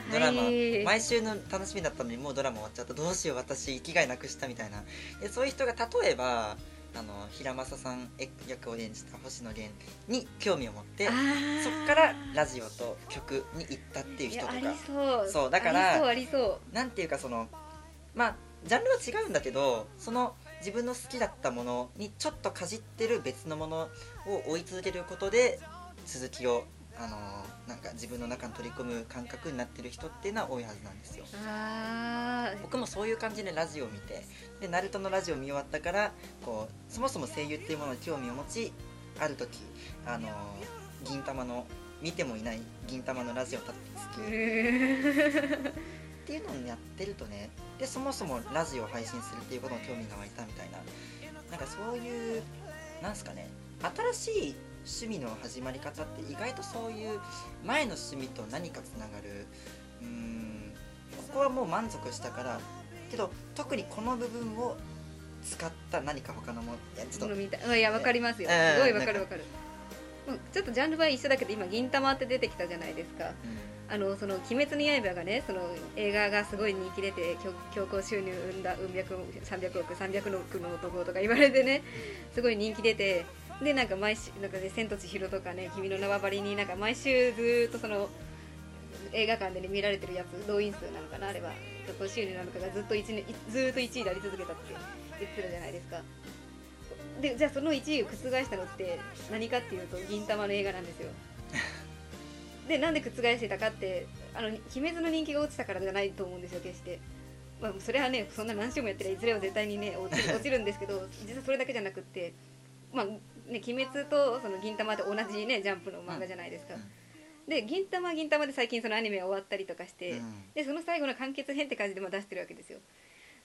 [0.00, 0.12] ね。
[0.12, 0.84] ドラマ、はい。
[0.84, 2.94] 毎週の楽しみだったのにもうドラマ終わっちゃった。
[2.94, 4.84] どうしよう私生きがいなくしたみたいな。
[5.20, 6.56] でそういう人が例えば
[6.94, 8.10] あの平正さん
[8.48, 9.72] 役を演じた星野源
[10.08, 14.52] に興味を持ってそっからラジオと曲に行ったっていう人とか。
[15.28, 15.50] そう。
[15.50, 16.00] だから
[16.72, 17.48] なんていうかその
[18.14, 23.88] まあジャンルは違うんだけどその自分の好きだったものにちょっとかじってる別のもの
[24.26, 25.60] を追い続けることで
[26.06, 26.64] 続きを
[26.98, 27.16] あの
[27.68, 31.24] なんか自分の中に取り込む感覚になってる人っていうのは多いはずなんですよ。
[32.62, 34.24] 僕もそういう感じでラジオを見て
[34.60, 36.12] でナルトのラジオを見終わったから
[36.44, 38.72] こうそもそも声優っていうものに興味を持ち
[39.20, 39.58] ある時
[40.06, 40.28] あの
[41.04, 41.66] 銀玉の
[42.02, 44.24] 見てもいない銀玉のラジオをたどり着きっ
[46.26, 50.78] ていうのをやってるとねでそもそもラジオを配信するっていうことに興味が湧いたみたいな。
[51.50, 52.42] なんかそういう
[53.02, 53.48] なんすかね
[54.12, 54.54] 新しい
[54.88, 57.20] 趣味の始まり方って意外とそういう
[57.64, 59.46] 前の趣味と何かつながる。
[60.00, 60.72] うーん
[61.28, 62.60] ここはもう満足したから。
[63.10, 64.76] けど特にこの部分を
[65.42, 66.78] 使った何か他のもの。
[66.96, 67.76] いやちょっと。
[67.76, 68.48] いやわかりますよ。
[68.50, 69.44] うんすごいわかるわかる。
[70.28, 73.32] うんちょっとジャンルは一緒だけど今銀玉って出てきたじゃないですか。
[73.90, 75.60] あのその「鬼滅の刃」がねその
[75.96, 81.82] 映画がすごい人気出て強強行収入生んだうん百300億300億の男とか言われてね
[82.34, 83.24] すごい人気出て
[83.62, 88.08] でなんか毎週なんかね「千と千尋」とかね「君の名はばり」になんか毎週ずっとその
[89.12, 91.52] 映画館で、ね、見られてるやつ動員数なのかなあれは。
[91.88, 94.74] どこ収入なのかがずっと1年ずっと1位であり続けたって
[95.18, 96.02] 言ってたじゃないですか。
[97.22, 99.00] でじゃあその1位を覆したのって
[99.32, 101.10] 何かっていうと銀玉の映画なんですよ。
[102.68, 107.00] でなんで覆してたかってあの鬼滅の人気が落ちたからじゃないと思うんですよ決して、
[107.62, 112.34] まあ、それはねそんな何週もやってりいずれは絶対にね落ち落ちるんですけど実はそれだけじゃなくって
[112.92, 113.06] まあ
[113.48, 116.82] ね鬼滅とその銀玉って同じねジャンプの漫画じゃないですか、うん。
[117.48, 120.52] で銀玉は銀玉で最近そのアニメが終わったりとかして、うん。
[120.54, 122.78] でその最後の完結編って感じでまあ出してるわけですよ。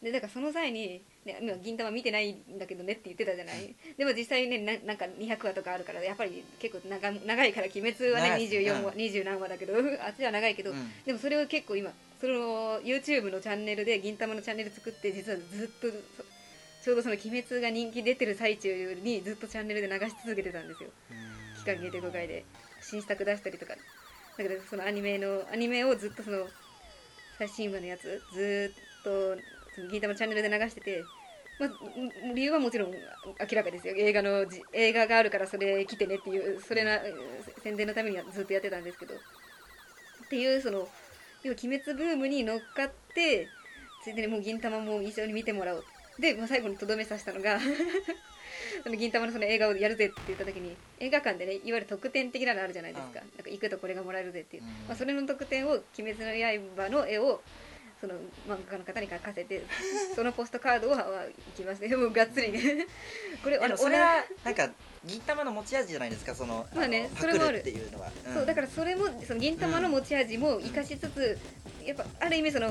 [0.02, 3.74] でだからその際に、ね、今銀玉見てないんだけどねって言ってたじゃない。
[3.98, 8.98] でも実際ねななんか200話とかあるからやっぱり結構長長いから鬼滅はね長いです24話、うん。
[8.98, 9.74] 20何話だけど
[10.06, 10.92] あっちは長いけど、うん。
[11.06, 15.88] でもそれを結構今その YouTube のチャンネルで銀玉のチャンネル作って実はずっと
[16.18, 16.24] そ
[16.84, 20.90] ちょうどその鬼滅が人気出てる最中にずっとチャンネルで流し続けてたんですよ。
[21.60, 22.44] 期間限定5回で。
[22.82, 23.74] 新作出したりとか。
[24.38, 26.46] だけどそのアニメのアニメをずっとその
[27.38, 28.74] 最新話のやつずーっ
[29.04, 29.42] と
[29.76, 31.04] その銀玉チャンネルで流してて、
[31.60, 32.98] まあ、ん理由はもちろん明
[33.54, 33.94] らかですよ。
[33.96, 37.00] 映画のじ映画があるからそれ来てねっていうそれな
[37.64, 39.14] 宣伝のためにはずっとやってたんですけど。
[39.14, 40.88] っていうその
[41.44, 43.48] 要は鬼滅ブームに乗っかって
[44.04, 45.86] ついでにもう銀玉も一緒に見てもらおう
[46.20, 47.60] で、まあ、最後にとどめさせたのが
[48.84, 53.32] その銀玉のその映画をやるぜって言った時に映画館でねいわゆる特典的なのあるじゃないですか,、うん。
[53.36, 54.70] なんか行くとこれがもらえるぜっていう、うん。
[54.88, 57.44] まあ、それの特典を「鬼滅の刃」の絵を
[58.00, 59.66] その漫画家の方に書かせて
[60.16, 62.88] そのポストカードをは行きましてもうがっつりね。
[63.42, 64.70] これでもそれはなんか
[65.04, 67.58] 銀玉の持ち味じゃないですかそのまあねのそれもある。
[67.58, 68.34] っていうのは、ん。
[68.34, 71.40] そうだからそれもその銀玉の持ち味も生かしつつ、
[71.86, 72.70] やっぱある意味その、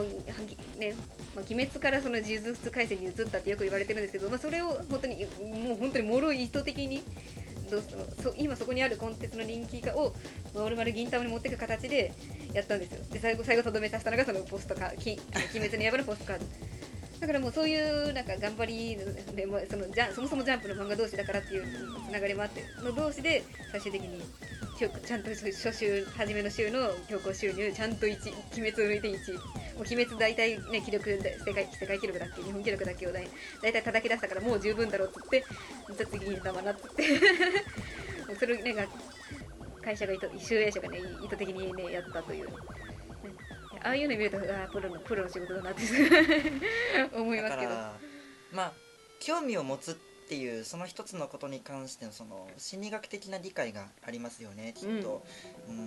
[0.79, 0.95] ね
[1.35, 5.27] まあ、鬼滅からその呪術廻戦に移ったってよく言われてるんですけど、まあ、それを本当に
[5.67, 7.03] もう本当に脆い意図的に
[7.71, 7.83] どう
[8.23, 10.15] そ今そこにあるコンテンツの人気化を
[10.55, 12.13] 丸々銀玉に持っていく形で
[12.53, 13.05] やったんですよ。
[13.11, 15.19] で最後最後とどめさせたのがそのポストカーき
[15.57, 16.45] 鬼滅の刃のポストカード。
[17.21, 18.99] だからもうそういうなんか頑張り
[19.37, 21.65] でもそのじゃそもそもジャンプの漫画同士だからっていう
[22.09, 24.21] つながりもあっての同士で最終的に
[24.83, 28.19] ちょちゃんと初週初めの週の強行収入ちゃんと1
[28.59, 29.41] 鬼滅を抜いて1も
[29.79, 32.43] う鬼滅大体ね記録で世界世界記録だっけ？
[32.43, 33.29] 日本記録だっけを大
[33.63, 35.45] 大体叩き出したからもう十分だろうっつって
[35.97, 37.03] じゃあ次に玉なっつって。
[37.13, 38.89] も うそれねが
[39.85, 42.49] 会社が意図集英社がね意図的にねやったという、
[43.85, 45.83] ああいうの見るとあープロのプロの仕事だなって
[47.15, 47.71] 思いますけど。
[48.51, 48.73] まあ
[49.21, 49.95] 興味を持つっ
[50.33, 55.23] ていうその一つのことに関してのその心理学的な理解がありますよねきっと。
[55.69, 55.77] うーん。
[55.77, 55.83] い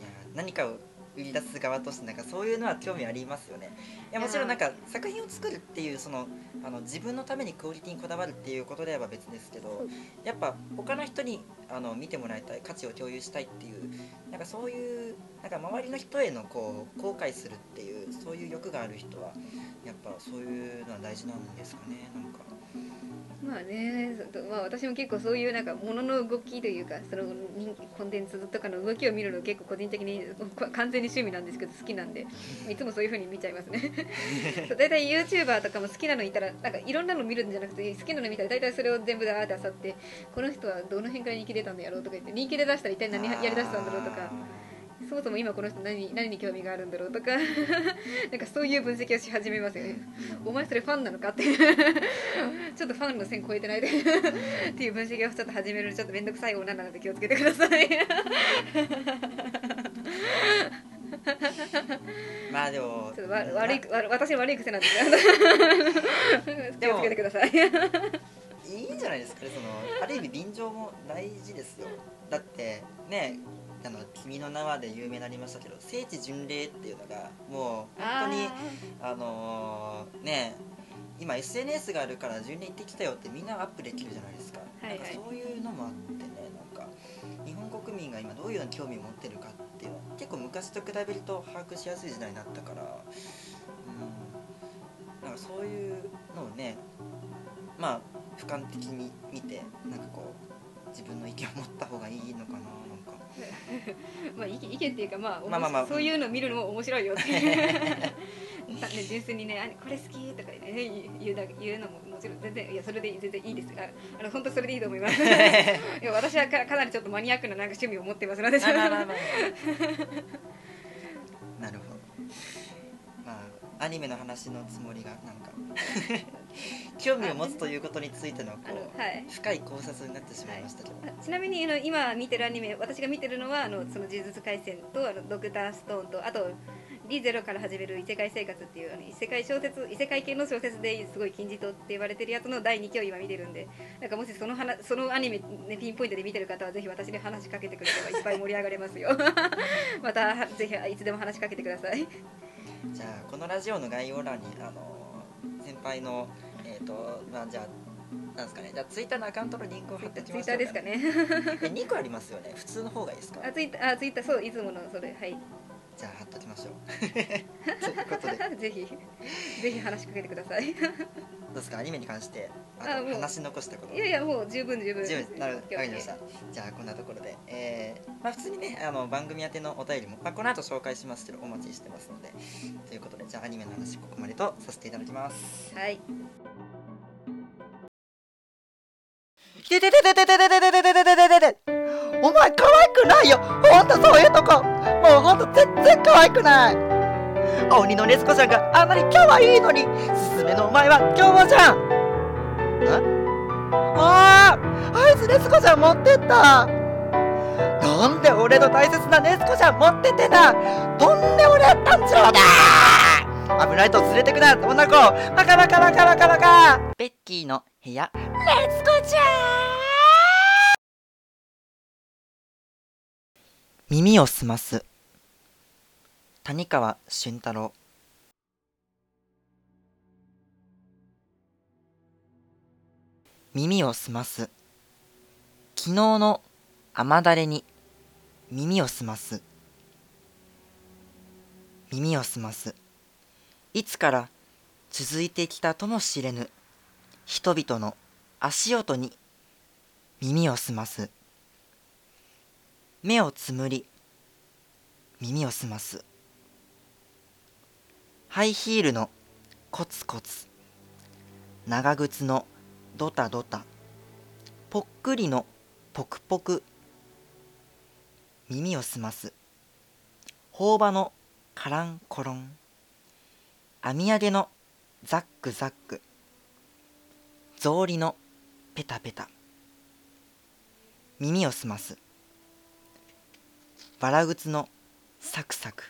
[0.00, 0.76] や何かを
[1.16, 3.76] 売り出す側としてなんかそういうのは興味ありますよね。
[4.12, 6.28] いやもちろんなんか作品を作るっていうその
[6.64, 9.86] あの自分のためにクオリティにこだわるっていうことであれば別ですけど
[10.24, 11.40] やっぱ他の人に
[11.70, 13.90] あの見てもらいたい価値を共有したいっていう
[14.30, 19.32] なんかそういうなんか周りの人へのこう後悔するっていうそういう欲がある人は
[19.84, 22.40] やっぱそういうのは大事なんですかねなんか
[23.42, 27.22] まあね、そまあ、私も結構そういうなんかものの動きというかその
[27.56, 30.26] 人コンテンツとかの動きを見るの結構個人的に
[30.56, 32.26] こ 完全に趣味なんですけど好きなんで
[32.68, 33.80] いつもそういう風に見ちゃいますね。
[34.76, 39.94] 大体 YouTuber とかも好きなのいたらなんかいろんなの見るんじゃなくて好きなの見たら大体それを全部であーってあさって
[40.34, 44.30] この人はどの辺から人気出たんだやろうとか言って人気で出したら一体何やりだしたんだろうとか
[45.10, 47.32] そもそも今この人何何に興味があるんだろうとか
[48.30, 49.96] なんかそういう分析をし始めますよね。
[50.44, 51.42] お前それファンなのかって。
[52.76, 53.88] ちょっとファンの線超えてないで。
[54.70, 57.88] っていう分析をちょっと始めるのちょっと面倒くさい女なので気をつけてください。
[62.52, 65.10] まあでもちょっとわ悪いわ私の悪い癖なんですよ。
[66.80, 67.50] 気をつけてください。
[67.50, 69.50] いいんじゃないですかね。
[69.52, 71.88] そのある意味便乗も大事ですよ。
[72.30, 73.40] だってね
[73.84, 78.48] あの「君の名は」で有名になりましたけど聖地巡礼っていうのがもう本当に
[79.00, 80.56] あのーね
[81.18, 84.98] 今 SNS があるから巡礼行ってきたよってみんなアップできるじゃないですか,、はいはい。
[85.00, 86.20] なんかそういうのもあってね
[86.74, 86.88] なんか
[87.44, 92.82] 日本国民が今どういうような興味を持ってるかっていうのは結構昔と比べると把握しやすい時代になったから
[95.22, 96.76] うんなんかそういうのをね
[97.78, 98.00] まあ
[98.38, 100.32] 俯瞰的に見てなんかこ
[100.86, 102.58] う自分の意見を持った方がいいのかな
[104.36, 105.86] まあ意見意見っていうかまあ、まあまあまあ。
[105.86, 107.56] そういうの見るのも面白いよっていう。
[108.70, 113.68] ね、純粋にねあこれ好きとかね言うだ言うのももちろん全然いやそれで全然いいです。
[113.76, 113.80] あ
[114.20, 115.20] あの本当それでいいと思います。
[115.22, 115.80] いや
[116.12, 118.58] 私はかかなりちょっとマニアックななんか趣味を持ってますので。
[118.58, 118.78] なる
[121.78, 121.90] ほど。
[123.26, 125.50] まあアニメの話のつもりがなんか。
[126.98, 129.24] 興味を持つということについてのこう、はい。
[129.30, 130.82] 深い考察になってしまいました。
[130.82, 136.50] けど、あちなみにあの今見てるアニメ私が見てるのはあのその呪術廻戦とあのドクターストーンとあと
[137.08, 143.68] リゼロから始める異世界生活っていうあの異世界小説異世界系の小説ですごい金字塔って言われてるやつの第2期を今見てるんで
[144.02, 149.16] なんかもしその話そのアニメ、ね、ピンポイントで見てる方はぜひ私に話しかけてくれればいっぱい盛り上がれますよ。
[150.02, 152.06] またぜひいつでも話しかけてください。
[152.92, 155.24] じゃあこのラジオの概要欄にあの
[155.64, 156.28] 先輩の
[156.66, 157.89] えっ、とまあじゃあ
[158.36, 158.70] なんですかね。
[158.74, 161.00] じゃあツイッターのアカウントのリンクを貼っておきツイッましょうターですかね。
[161.62, 162.52] え2個ありますよね。
[162.54, 163.40] 普通の方がいいですか？
[163.44, 165.36] あツイッターあツイッターそういつものそれはい。
[165.96, 166.74] じゃあ貼っときましょう。
[166.98, 168.56] ということで。
[168.56, 168.86] ぜひ
[169.62, 170.72] ぜひ話しかけてください。
[170.74, 170.80] ど
[171.52, 171.78] うですか？
[171.78, 172.48] アニメに関して
[172.78, 173.94] ああもうと話し残したこと。
[173.94, 175.04] いやいやもう十分十分。
[175.04, 175.38] 十分。
[175.38, 176.16] なるわかりました。
[176.52, 182.32] じゃあこんなところで、えーまあ、普通にねあの番組宛てのお便りも、まあ、この後紹介しますけどお待ちしてますので。
[182.88, 185.74] ということでじゃあアニメの話ここまでとさせていただきます。
[185.74, 186.00] はい
[189.68, 191.58] てててててててててててててて
[192.22, 193.38] お前可愛くないよ。
[193.38, 194.62] ほんとそういうとこ。
[194.62, 196.76] もうほんと全然可愛くない。
[197.70, 201.78] 鬼のネズコちゃんがあんなに可愛いのにスズメのお前は凶暴じゃん。
[203.96, 204.56] あ？
[204.56, 204.58] あ
[204.94, 206.66] あいつネズコちゃん持ってった。
[206.66, 210.52] なんで俺の大切なネズコちゃん持ってってんだ。
[210.98, 212.40] とんでもねえ団長だ
[213.66, 214.90] 危ないと連れてくな女の子。
[214.90, 216.80] バカバカバカバカバカ。
[216.98, 218.10] ベッキーの部屋。
[218.40, 219.22] ネズコちゃん
[223.90, 224.84] 耳をすます。
[226.42, 227.72] 谷川俊太郎。
[233.52, 234.48] 耳をすます。
[235.76, 236.40] 昨日の
[236.94, 237.64] 雨だれに。
[238.50, 239.42] 耳をすます。
[241.92, 242.74] 耳を澄ます。
[243.74, 244.28] いつから
[244.90, 246.48] 続いてきたとも知れぬ
[247.26, 247.96] 人々の
[248.42, 249.12] 足音に
[250.22, 251.10] 耳を澄ます。
[253.02, 253.84] 目をつむり
[255.20, 256.02] 耳を澄ます。
[258.28, 259.10] ハイヒールの
[259.70, 260.46] コツコツ。
[261.66, 262.46] 長靴の
[262.96, 263.62] ドタドタ。
[264.70, 265.44] ぽっくりの
[265.92, 266.62] ポクポク。
[268.48, 269.34] 耳を澄ます。
[270.50, 271.12] 朴葉の
[271.54, 272.56] カランコロン。
[273.82, 274.48] 網上げの
[275.04, 276.00] ザックザック。
[277.58, 278.16] 草履の
[278.80, 279.28] ペタペタ。
[281.18, 281.98] 耳を澄ます。
[284.00, 284.70] バラ靴の
[285.20, 285.84] サクサク。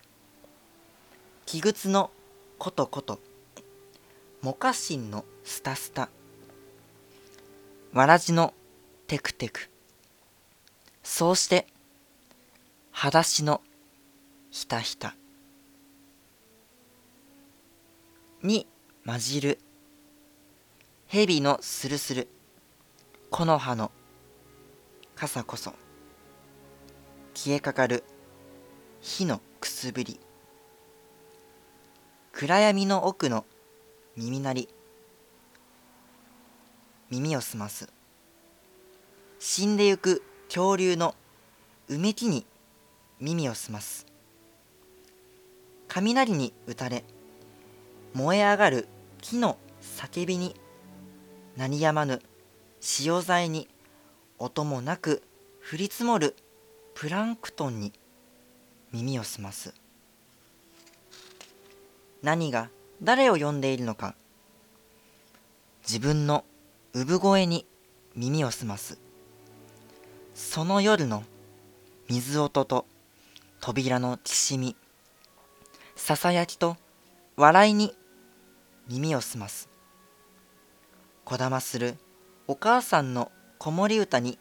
[1.46, 2.10] 木靴の
[2.58, 3.20] コトコト
[4.42, 6.08] モカシンのスタスタ。
[7.92, 8.54] わらじの
[9.06, 9.70] テクテク。
[11.04, 11.68] そうして
[12.90, 13.60] 裸足の
[14.50, 15.14] ひたひた。
[18.42, 18.66] に
[19.06, 19.60] 混じる。
[21.06, 22.26] 蛇のスルスル。
[23.30, 23.92] 木の葉の
[25.14, 25.72] 傘こそ
[27.32, 28.02] 消えかかる
[29.00, 30.18] 火のくすぶり
[32.32, 33.46] 暗闇の奥の
[34.16, 34.68] 耳鳴り
[37.08, 37.88] 耳を澄ます
[39.38, 41.14] 死んでゆく恐竜の
[41.88, 42.44] うめきに
[43.20, 44.06] 耳を澄ます
[45.86, 47.04] 雷に打たれ
[48.12, 48.88] 燃え上がる
[49.22, 50.56] 木の叫びに
[51.56, 52.20] 鳴りやまぬ
[52.80, 53.68] 潮剤に
[54.38, 55.22] 音もなく
[55.72, 56.34] 降り積もる
[56.94, 57.92] プランクトンに
[58.92, 59.74] 耳を澄ます。
[62.22, 62.70] 何が
[63.02, 64.14] 誰を呼んでいるのか
[65.86, 66.44] 自分の
[66.92, 67.66] 産声に
[68.14, 68.98] 耳を澄ます。
[70.34, 71.24] その夜の
[72.08, 72.86] 水音と
[73.60, 74.74] 扉のきしみ
[75.96, 76.76] ささやきと
[77.36, 77.94] 笑いに
[78.88, 79.68] 耳を澄ます。
[81.24, 81.96] こだまする
[82.50, 84.36] お母さんの子守歌に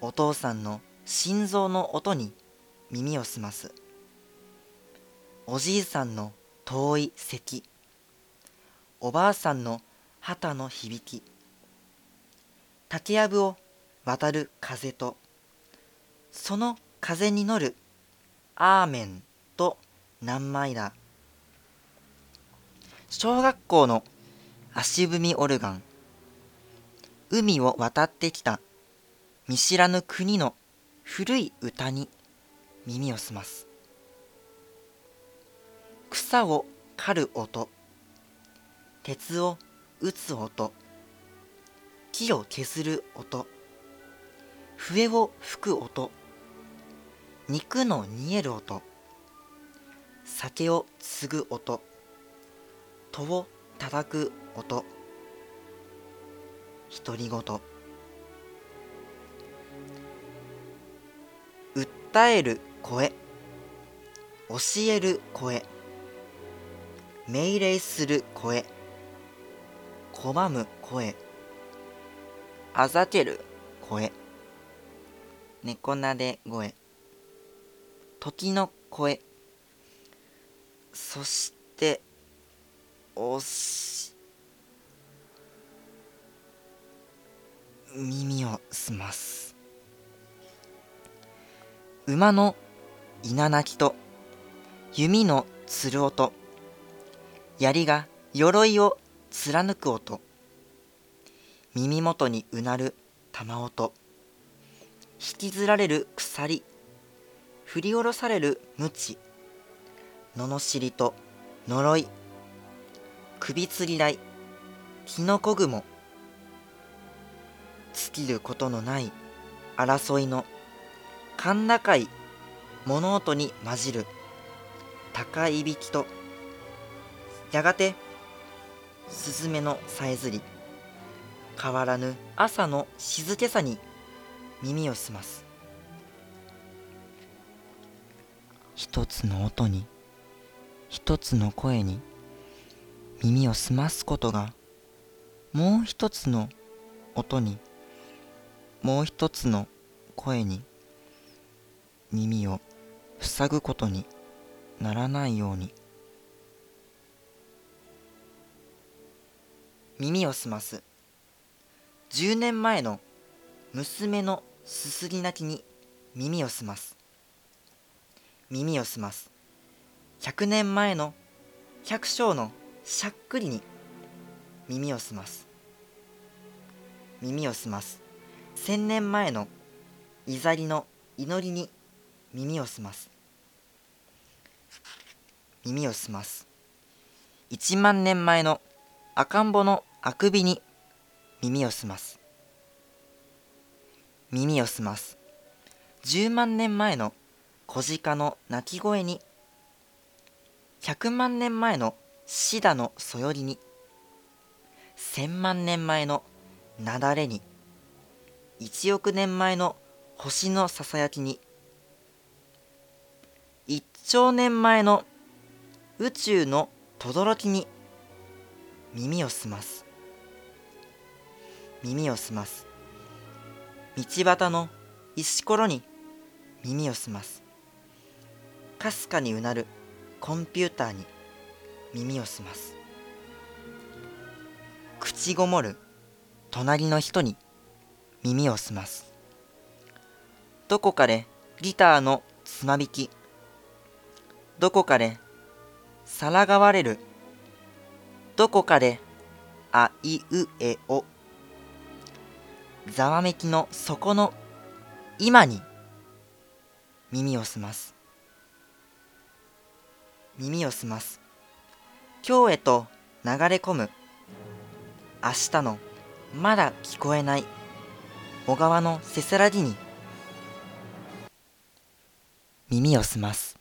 [0.00, 2.32] お父さんの心臓の音に
[2.88, 3.74] 耳を澄ます。
[5.48, 6.30] おじいさんの
[6.64, 7.64] 遠い咳。
[9.00, 9.80] おばあさんの
[10.20, 11.24] 旗の響き。
[12.88, 13.56] 竹やぶを
[14.04, 15.16] 渡る風と
[16.30, 17.74] その風に乗る
[18.54, 19.24] アーメン
[19.56, 19.78] と
[20.22, 20.94] 何枚だ。
[23.10, 24.04] 小学校の
[24.72, 25.82] 足踏みオルガン。
[27.36, 28.60] 海を渡ってきた。
[29.48, 30.54] 見知らぬ国の
[31.02, 32.08] 古い歌に
[32.86, 33.66] 耳を澄ます。
[36.10, 36.64] 草を
[36.96, 37.68] 刈る音。
[39.02, 39.58] 鉄を
[40.00, 40.72] 打つ音。
[42.12, 43.48] 木を削る音。
[44.76, 46.12] 笛を吹く音。
[47.48, 48.80] 肉の煮える音。
[50.24, 51.82] 酒を継ぐ音。
[53.10, 54.84] 戸を叩く音。
[57.04, 57.40] 独り言。
[61.74, 63.12] 訴える声。
[64.48, 64.56] 教
[64.88, 65.62] える声。
[67.28, 68.64] 命令する声。
[70.14, 71.14] 拒む声。
[72.72, 73.40] あざける
[73.82, 74.10] 声。
[75.62, 76.74] 猫なで声。
[78.18, 79.20] 時の声。
[80.92, 82.00] そして
[83.14, 84.13] おし
[87.96, 89.54] 耳を澄ます。
[92.06, 92.56] 馬の
[93.22, 93.94] 稲鳴きと
[94.92, 96.32] 弓のつる音。
[97.60, 98.98] 槍が鎧を
[99.30, 100.20] 貫く音。
[101.76, 102.96] 耳元にうなる
[103.30, 103.92] 玉音。
[105.20, 106.64] 引きずられる鎖。
[107.64, 109.18] 振り下ろされる鞭。
[110.36, 111.14] 罵りと
[111.68, 112.08] 呪い。
[113.38, 114.18] 首吊り台。
[115.06, 115.84] キノコ雲
[117.94, 119.12] 尽きることのない
[119.76, 120.44] 争いの
[121.36, 122.08] 甲高い
[122.84, 124.06] 物音に混じる
[125.12, 126.06] 高いびきと
[127.52, 127.94] やがて
[129.08, 130.40] スズメのさえずり
[131.60, 133.78] 変わらぬ朝の静けさに
[134.62, 135.44] 耳を澄ます
[138.74, 139.86] 一つの音に
[140.88, 142.00] 一つの声に
[143.22, 144.52] 耳を澄ますことが
[145.52, 146.48] もう一つの
[147.14, 147.58] 音に
[148.84, 149.66] もう一つの
[150.14, 150.62] 声に
[152.12, 152.60] 耳を
[153.18, 154.04] 塞ぐことに
[154.78, 155.72] ならないように。
[159.98, 160.82] 耳を澄ます。
[162.10, 163.00] 10年前の
[163.72, 165.64] 娘のすすぎ泣きに
[166.14, 166.98] 耳を澄ます。
[168.50, 169.30] 耳を澄ます。
[170.20, 171.14] 100年前の
[171.84, 172.52] 百姓の
[172.84, 173.62] しゃっくりに
[174.68, 175.48] 耳を澄ます。
[177.22, 178.03] 耳を澄ます。
[178.66, 179.46] 千年前の
[180.26, 180.86] イザリの
[181.18, 181.68] 祈りに
[182.32, 183.10] 耳を澄ます。
[185.66, 186.48] 耳を澄ます。
[187.50, 188.62] 1万年前の
[189.14, 190.62] 赤ん坊のあくびに
[191.42, 192.18] 耳を澄ます。
[194.30, 195.18] 耳を澄ます。
[196.06, 197.12] 10万年前の
[197.66, 199.20] 小鹿の鳴き声に
[200.80, 201.94] 100万年前の
[202.24, 203.58] シダのそよりに
[204.96, 206.22] 1000万年前の
[206.78, 207.42] 雪崩に
[208.60, 209.76] 1億年前の
[210.16, 211.40] 星のささやきに。
[213.66, 215.04] 1兆年前の
[215.98, 217.66] 宇宙の轟きに
[218.92, 219.84] 耳を澄ます。
[221.82, 222.66] 耳を澄ます。
[223.96, 224.68] 道端の
[225.16, 225.82] 石ころに
[226.64, 227.42] 耳を澄ます。
[228.78, 229.66] かすかにうなる
[230.20, 231.04] コンピューターに
[231.92, 232.76] 耳を澄ます。
[235.00, 235.76] 口ごもる
[236.50, 237.36] 隣の人に
[238.24, 239.12] 耳を澄ます。
[240.66, 241.26] どこかで
[241.60, 243.10] ギターのつまびき。
[244.58, 245.18] どこかで
[246.06, 246.98] 皿が割れる。
[248.36, 248.98] どこかで
[249.72, 251.04] あいうえお。
[252.88, 254.32] ざわめきの底の
[255.18, 255.60] 今に。
[257.12, 257.94] 耳を澄ます。
[260.38, 261.20] 耳を澄ます。
[262.26, 262.86] 今日へと
[263.22, 263.90] 流れ込む。
[265.22, 265.78] 明日の
[266.34, 267.44] まだ聞こえない
[268.46, 269.74] 小川のせせらぎに。
[272.68, 273.58] 耳を澄ます。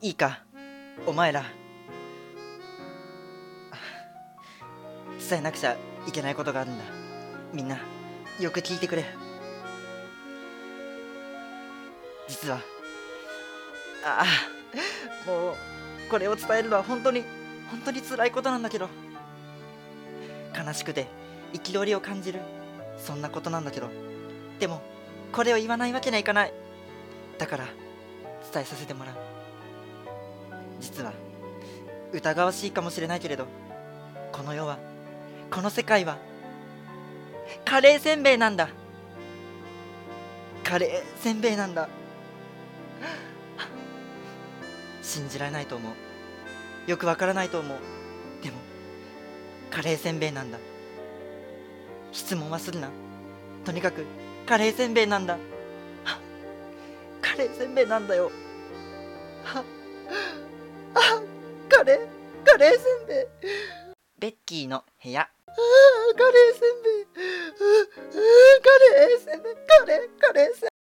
[0.00, 0.42] いいか
[1.06, 1.44] お前ら。
[5.30, 5.76] 伝えなくちゃ
[6.08, 6.84] いけないことがあるんだ。
[7.52, 7.78] みんな
[8.40, 9.23] よく聞いてくれ。
[12.28, 12.60] 実は。
[14.04, 15.54] ああもう
[16.10, 17.24] これを伝えるのは本当に
[17.70, 18.88] 本当に辛いことなんだけど。
[20.56, 21.08] 悲しくて
[21.52, 22.40] 憤りを感じる
[22.96, 23.88] そんなことなんだけど。
[24.60, 24.80] でも
[25.32, 26.52] これを言わないわけにはいかない。
[27.38, 27.64] だから
[28.52, 29.14] 伝えさせてもらう。
[30.80, 31.12] 実は
[32.12, 33.46] 疑わしいかもしれないけれど
[34.30, 34.78] この世は
[35.50, 36.18] この世界は
[37.64, 38.68] カレーせんべいなんだ。
[40.62, 41.88] カレーせんべいなんだ。
[45.14, 45.92] 信じられないと思う。
[46.90, 47.78] よくわからないと思う。
[48.42, 48.56] でも
[49.70, 50.58] カレーせんべいなんだ。
[52.10, 52.90] 質問はするな。
[53.64, 54.04] とにかく
[54.44, 55.34] カレーせんべいなんだ。
[56.02, 56.18] は
[57.22, 58.32] カレーせんべいなんだよ。
[59.44, 59.64] は
[60.94, 61.22] あ
[61.68, 61.98] カレー
[62.44, 63.26] カレーせんべい。
[64.18, 65.30] ベッキーの部屋。
[65.46, 67.06] カレーせんべい。
[68.62, 69.54] カレーせんべい。
[69.54, 70.73] カレーカレーせんべい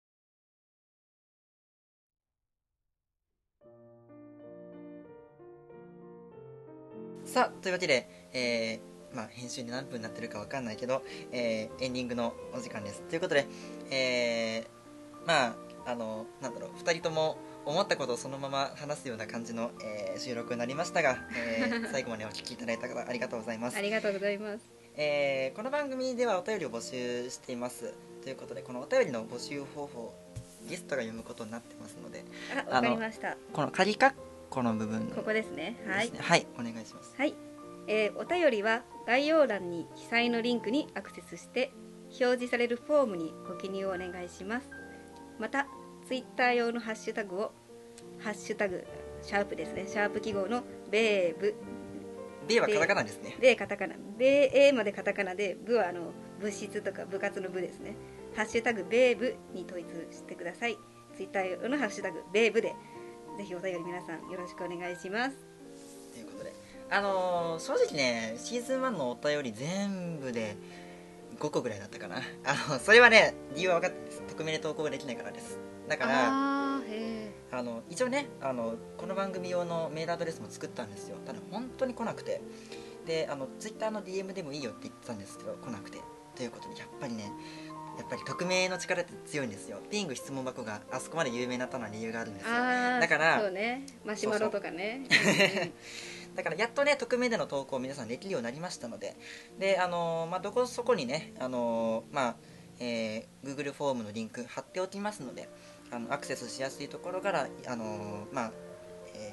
[7.26, 11.01] さあというわけで、えーまあ、編集で何分になってるかわかんないけど、
[11.32, 13.01] えーエンディングのお時間です。
[13.03, 13.45] ということで、
[13.89, 15.55] えーまあ
[15.86, 23.78] あのなんだろう2人とも思ったことをそのまま話すような感じの、えー収録になりましたが、えー 最後までお聞きいただいた方ありがとうございます。
[23.78, 24.65] ありがとうございます。
[24.95, 27.93] えーこの番組ではお便りを募集しています。
[28.24, 30.13] ということでこのお便りの募集方法
[30.69, 32.24] ゲストが読むことになってますので
[32.69, 33.36] あわかりました。
[33.51, 34.13] この仮括
[34.52, 35.12] 弧の部分。
[35.16, 35.78] ここですね。
[35.88, 36.12] はい。
[36.16, 37.16] はいお願いします。
[37.18, 37.34] はい、
[37.88, 41.72] えーお便りは概要欄に記載のリンクにアクセスして
[42.20, 44.68] 表示されるフォームにご記入をお願いします。
[45.39, 45.66] また
[46.06, 47.52] ツイッター用のハッシュタグを
[48.20, 48.86] ハッシュタグ
[49.24, 49.88] シャープですね。
[49.88, 51.56] シャープ記号のベーブ。
[52.47, 53.38] 米はカタカナですね。
[53.39, 53.95] でカタカナ。
[54.18, 57.95] ベーまでカタカナで部はあの物質とか部活の部ですね。
[58.36, 60.78] ハッシュタグベーブに統一してください。
[61.16, 62.76] ツイッター用のハッシュタグベーブで
[63.38, 65.36] ぜひお便り皆さんよろしくお願いします。
[66.14, 66.54] ということで
[66.90, 70.58] あのー正直ねシーズン1のお便り全部で
[71.40, 72.18] 5個ぐらいだったかな。
[72.46, 74.22] あのそれはね理由は分かってです。
[74.28, 75.58] 匿名で投稿ができないからです。
[75.88, 76.28] だから
[77.54, 81.18] あの一応ねあのこの番組用のメールアドレスも作ったんですよ。
[81.26, 82.42] ただ本当に来なくて。
[83.06, 85.98] であのツイッターの DM でもいいよって言ってたんですけど来なくて。
[86.36, 87.32] ということでやっぱりね
[87.98, 89.78] やっぱり匿名の力って強いんですよ。
[89.89, 92.52] ピング質問箱があそこまで有名になったのは理由があるんですよ。
[92.52, 93.86] だからそうね。
[94.06, 95.06] マシュマロとかね。
[96.36, 99.16] だからやっとね匿名での投稿を皆さんできるようになりましたので。
[99.60, 102.36] であのーまあどこそこにねあのーまあ
[102.80, 105.50] えー Google フォームのリンク貼っておきますので
[105.92, 108.52] あのアクセスしやすいところからあのーまあ、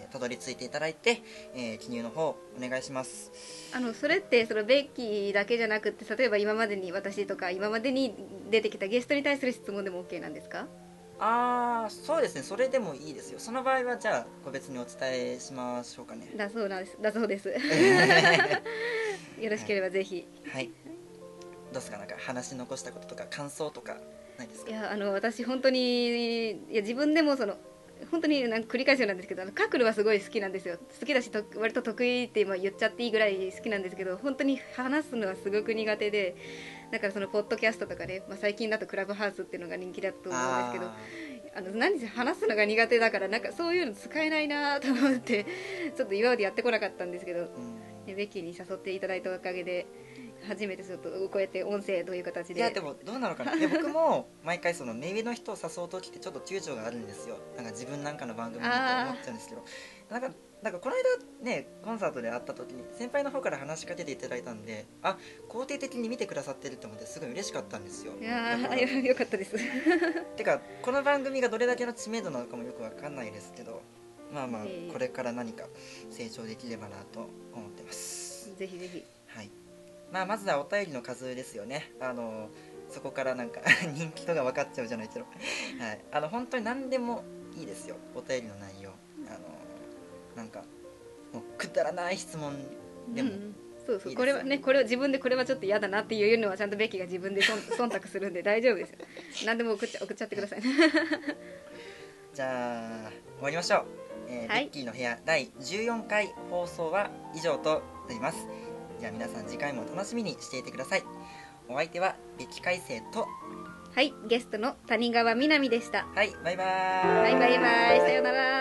[0.08, 1.22] ええーたどり着いていただいて、
[1.54, 3.30] えー記入の方お願いします。
[3.74, 8.14] あのそれってそのベッキーだけじゃなくて例えば今までに私とか今までに
[8.50, 10.66] 出てきたゲストに対する質問でも OK なんですか？
[11.20, 12.42] ああそうですね。
[12.42, 13.38] それでもいいですよ。
[13.40, 14.96] その場合はじゃあ個別にお伝
[15.34, 16.28] えしましょうかね。
[16.36, 16.96] だそうなんです。
[17.00, 17.48] だそうです。
[19.40, 20.26] よろしければぜひ。
[20.52, 20.68] はい。
[20.68, 20.72] ど
[21.72, 21.98] うですか？
[21.98, 23.96] なんか話し残したこととか感想とか
[24.38, 24.70] ないですか？
[24.70, 27.56] いやあの私本当にいや自分でもその
[28.10, 30.78] 本当になんか繰り返すようなんですけどあのカクルはすごい好きなんですよ。
[31.00, 36.36] 好きだしと割と得意って今言っちゃっていいぐらい好きなんですけど本当に話すのはすごく苦手で
[36.90, 40.90] だからそのポッドキャストとかね、まあ、最近だとクラブハウスっていうのが人気だと思うんですけど
[41.56, 45.44] あの何せ話すのが苦手だからなんかそういうの使えないなと思って
[45.96, 47.77] ちょっと今までやってこなかったんですけどうん
[48.14, 49.86] ベッキーに誘っていただいたおかげで
[50.46, 52.60] 初めてちょっとこうやって音声という形で。
[52.60, 53.54] いやでもどうなのかな。
[53.54, 57.38] いや僕も毎回その目上の人を誘う時ってちょっと躊躇があるんですよ。
[57.56, 58.84] なんか自分なんかの番組にと思っ
[59.22, 59.64] ちゃうんですけど。
[60.10, 60.30] なんか
[60.62, 65.16] なんかこの間ねコンサートで会った時に先輩の方から話しかけていただいたんであ
[65.48, 68.12] 肯定的に見てくださってると思ってすごい嬉しかったんですよ。
[68.20, 69.56] いやよかったです。
[70.36, 73.82] てかこの番組がどれだけの知名度なのかもよくわかんないですけど
[74.32, 75.64] まあまあええこれから何か
[76.10, 78.54] 成長できればなと思ってます。
[78.56, 79.04] ぜひぜひ。
[79.28, 79.50] はい。
[80.12, 81.92] まあまずはお便りの数ですよね。
[82.00, 82.48] あの
[82.90, 83.60] そこからなんか
[83.94, 85.24] 人気度が分かっちゃうじゃないけど。
[85.24, 86.00] はい。
[86.12, 87.22] あの本当に何でも
[87.56, 87.96] いいですよ。
[88.14, 88.90] お便りの内容。
[89.28, 89.38] あの
[90.36, 90.64] なんか
[91.32, 92.54] もうくだらない質問
[93.14, 93.54] でも、うんうん。
[93.86, 94.14] そうそう。
[94.14, 97.58] これはねこれを自分でこれはちょっと嫌だなっていうのはちゃんとベッキーが自分でそん
[97.88, 98.98] 忖度するんで大丈夫ですよ。
[99.46, 100.60] 何でも送っちゃ送っちゃってください。
[100.60, 100.66] ね
[102.34, 103.86] じゃあ終わりましょう、
[104.28, 104.64] えーはい。
[104.64, 108.46] ベッキーの部屋第14回放送は以上となります。
[109.00, 111.02] じゃあ皆さん次回も楽しみにしていてください。
[111.68, 113.26] お相手はベッキー海星と。
[113.94, 114.12] はい。
[114.28, 116.06] ゲストの谷川みなみでした。
[116.14, 116.30] はい。
[116.44, 117.22] バイバーイ。
[117.22, 118.00] はいバイバイ。
[118.00, 118.58] さようなら。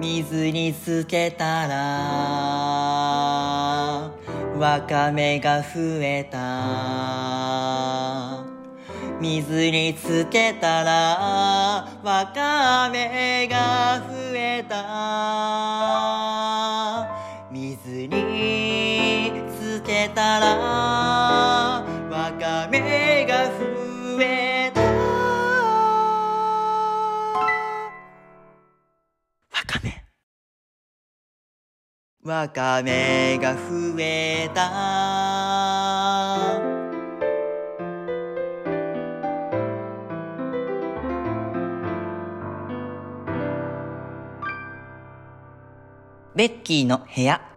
[0.00, 1.76] 水につけたら
[4.56, 6.38] わかめが増えた
[9.20, 14.04] 水につけたらわかめが増
[14.36, 14.76] えた。
[17.50, 20.54] 水につけたら
[22.08, 24.80] わかめが増えた。
[24.82, 24.88] わ
[29.66, 30.04] かめ。
[32.22, 36.67] わかめが増えた。
[46.38, 47.47] ベッキーの部屋。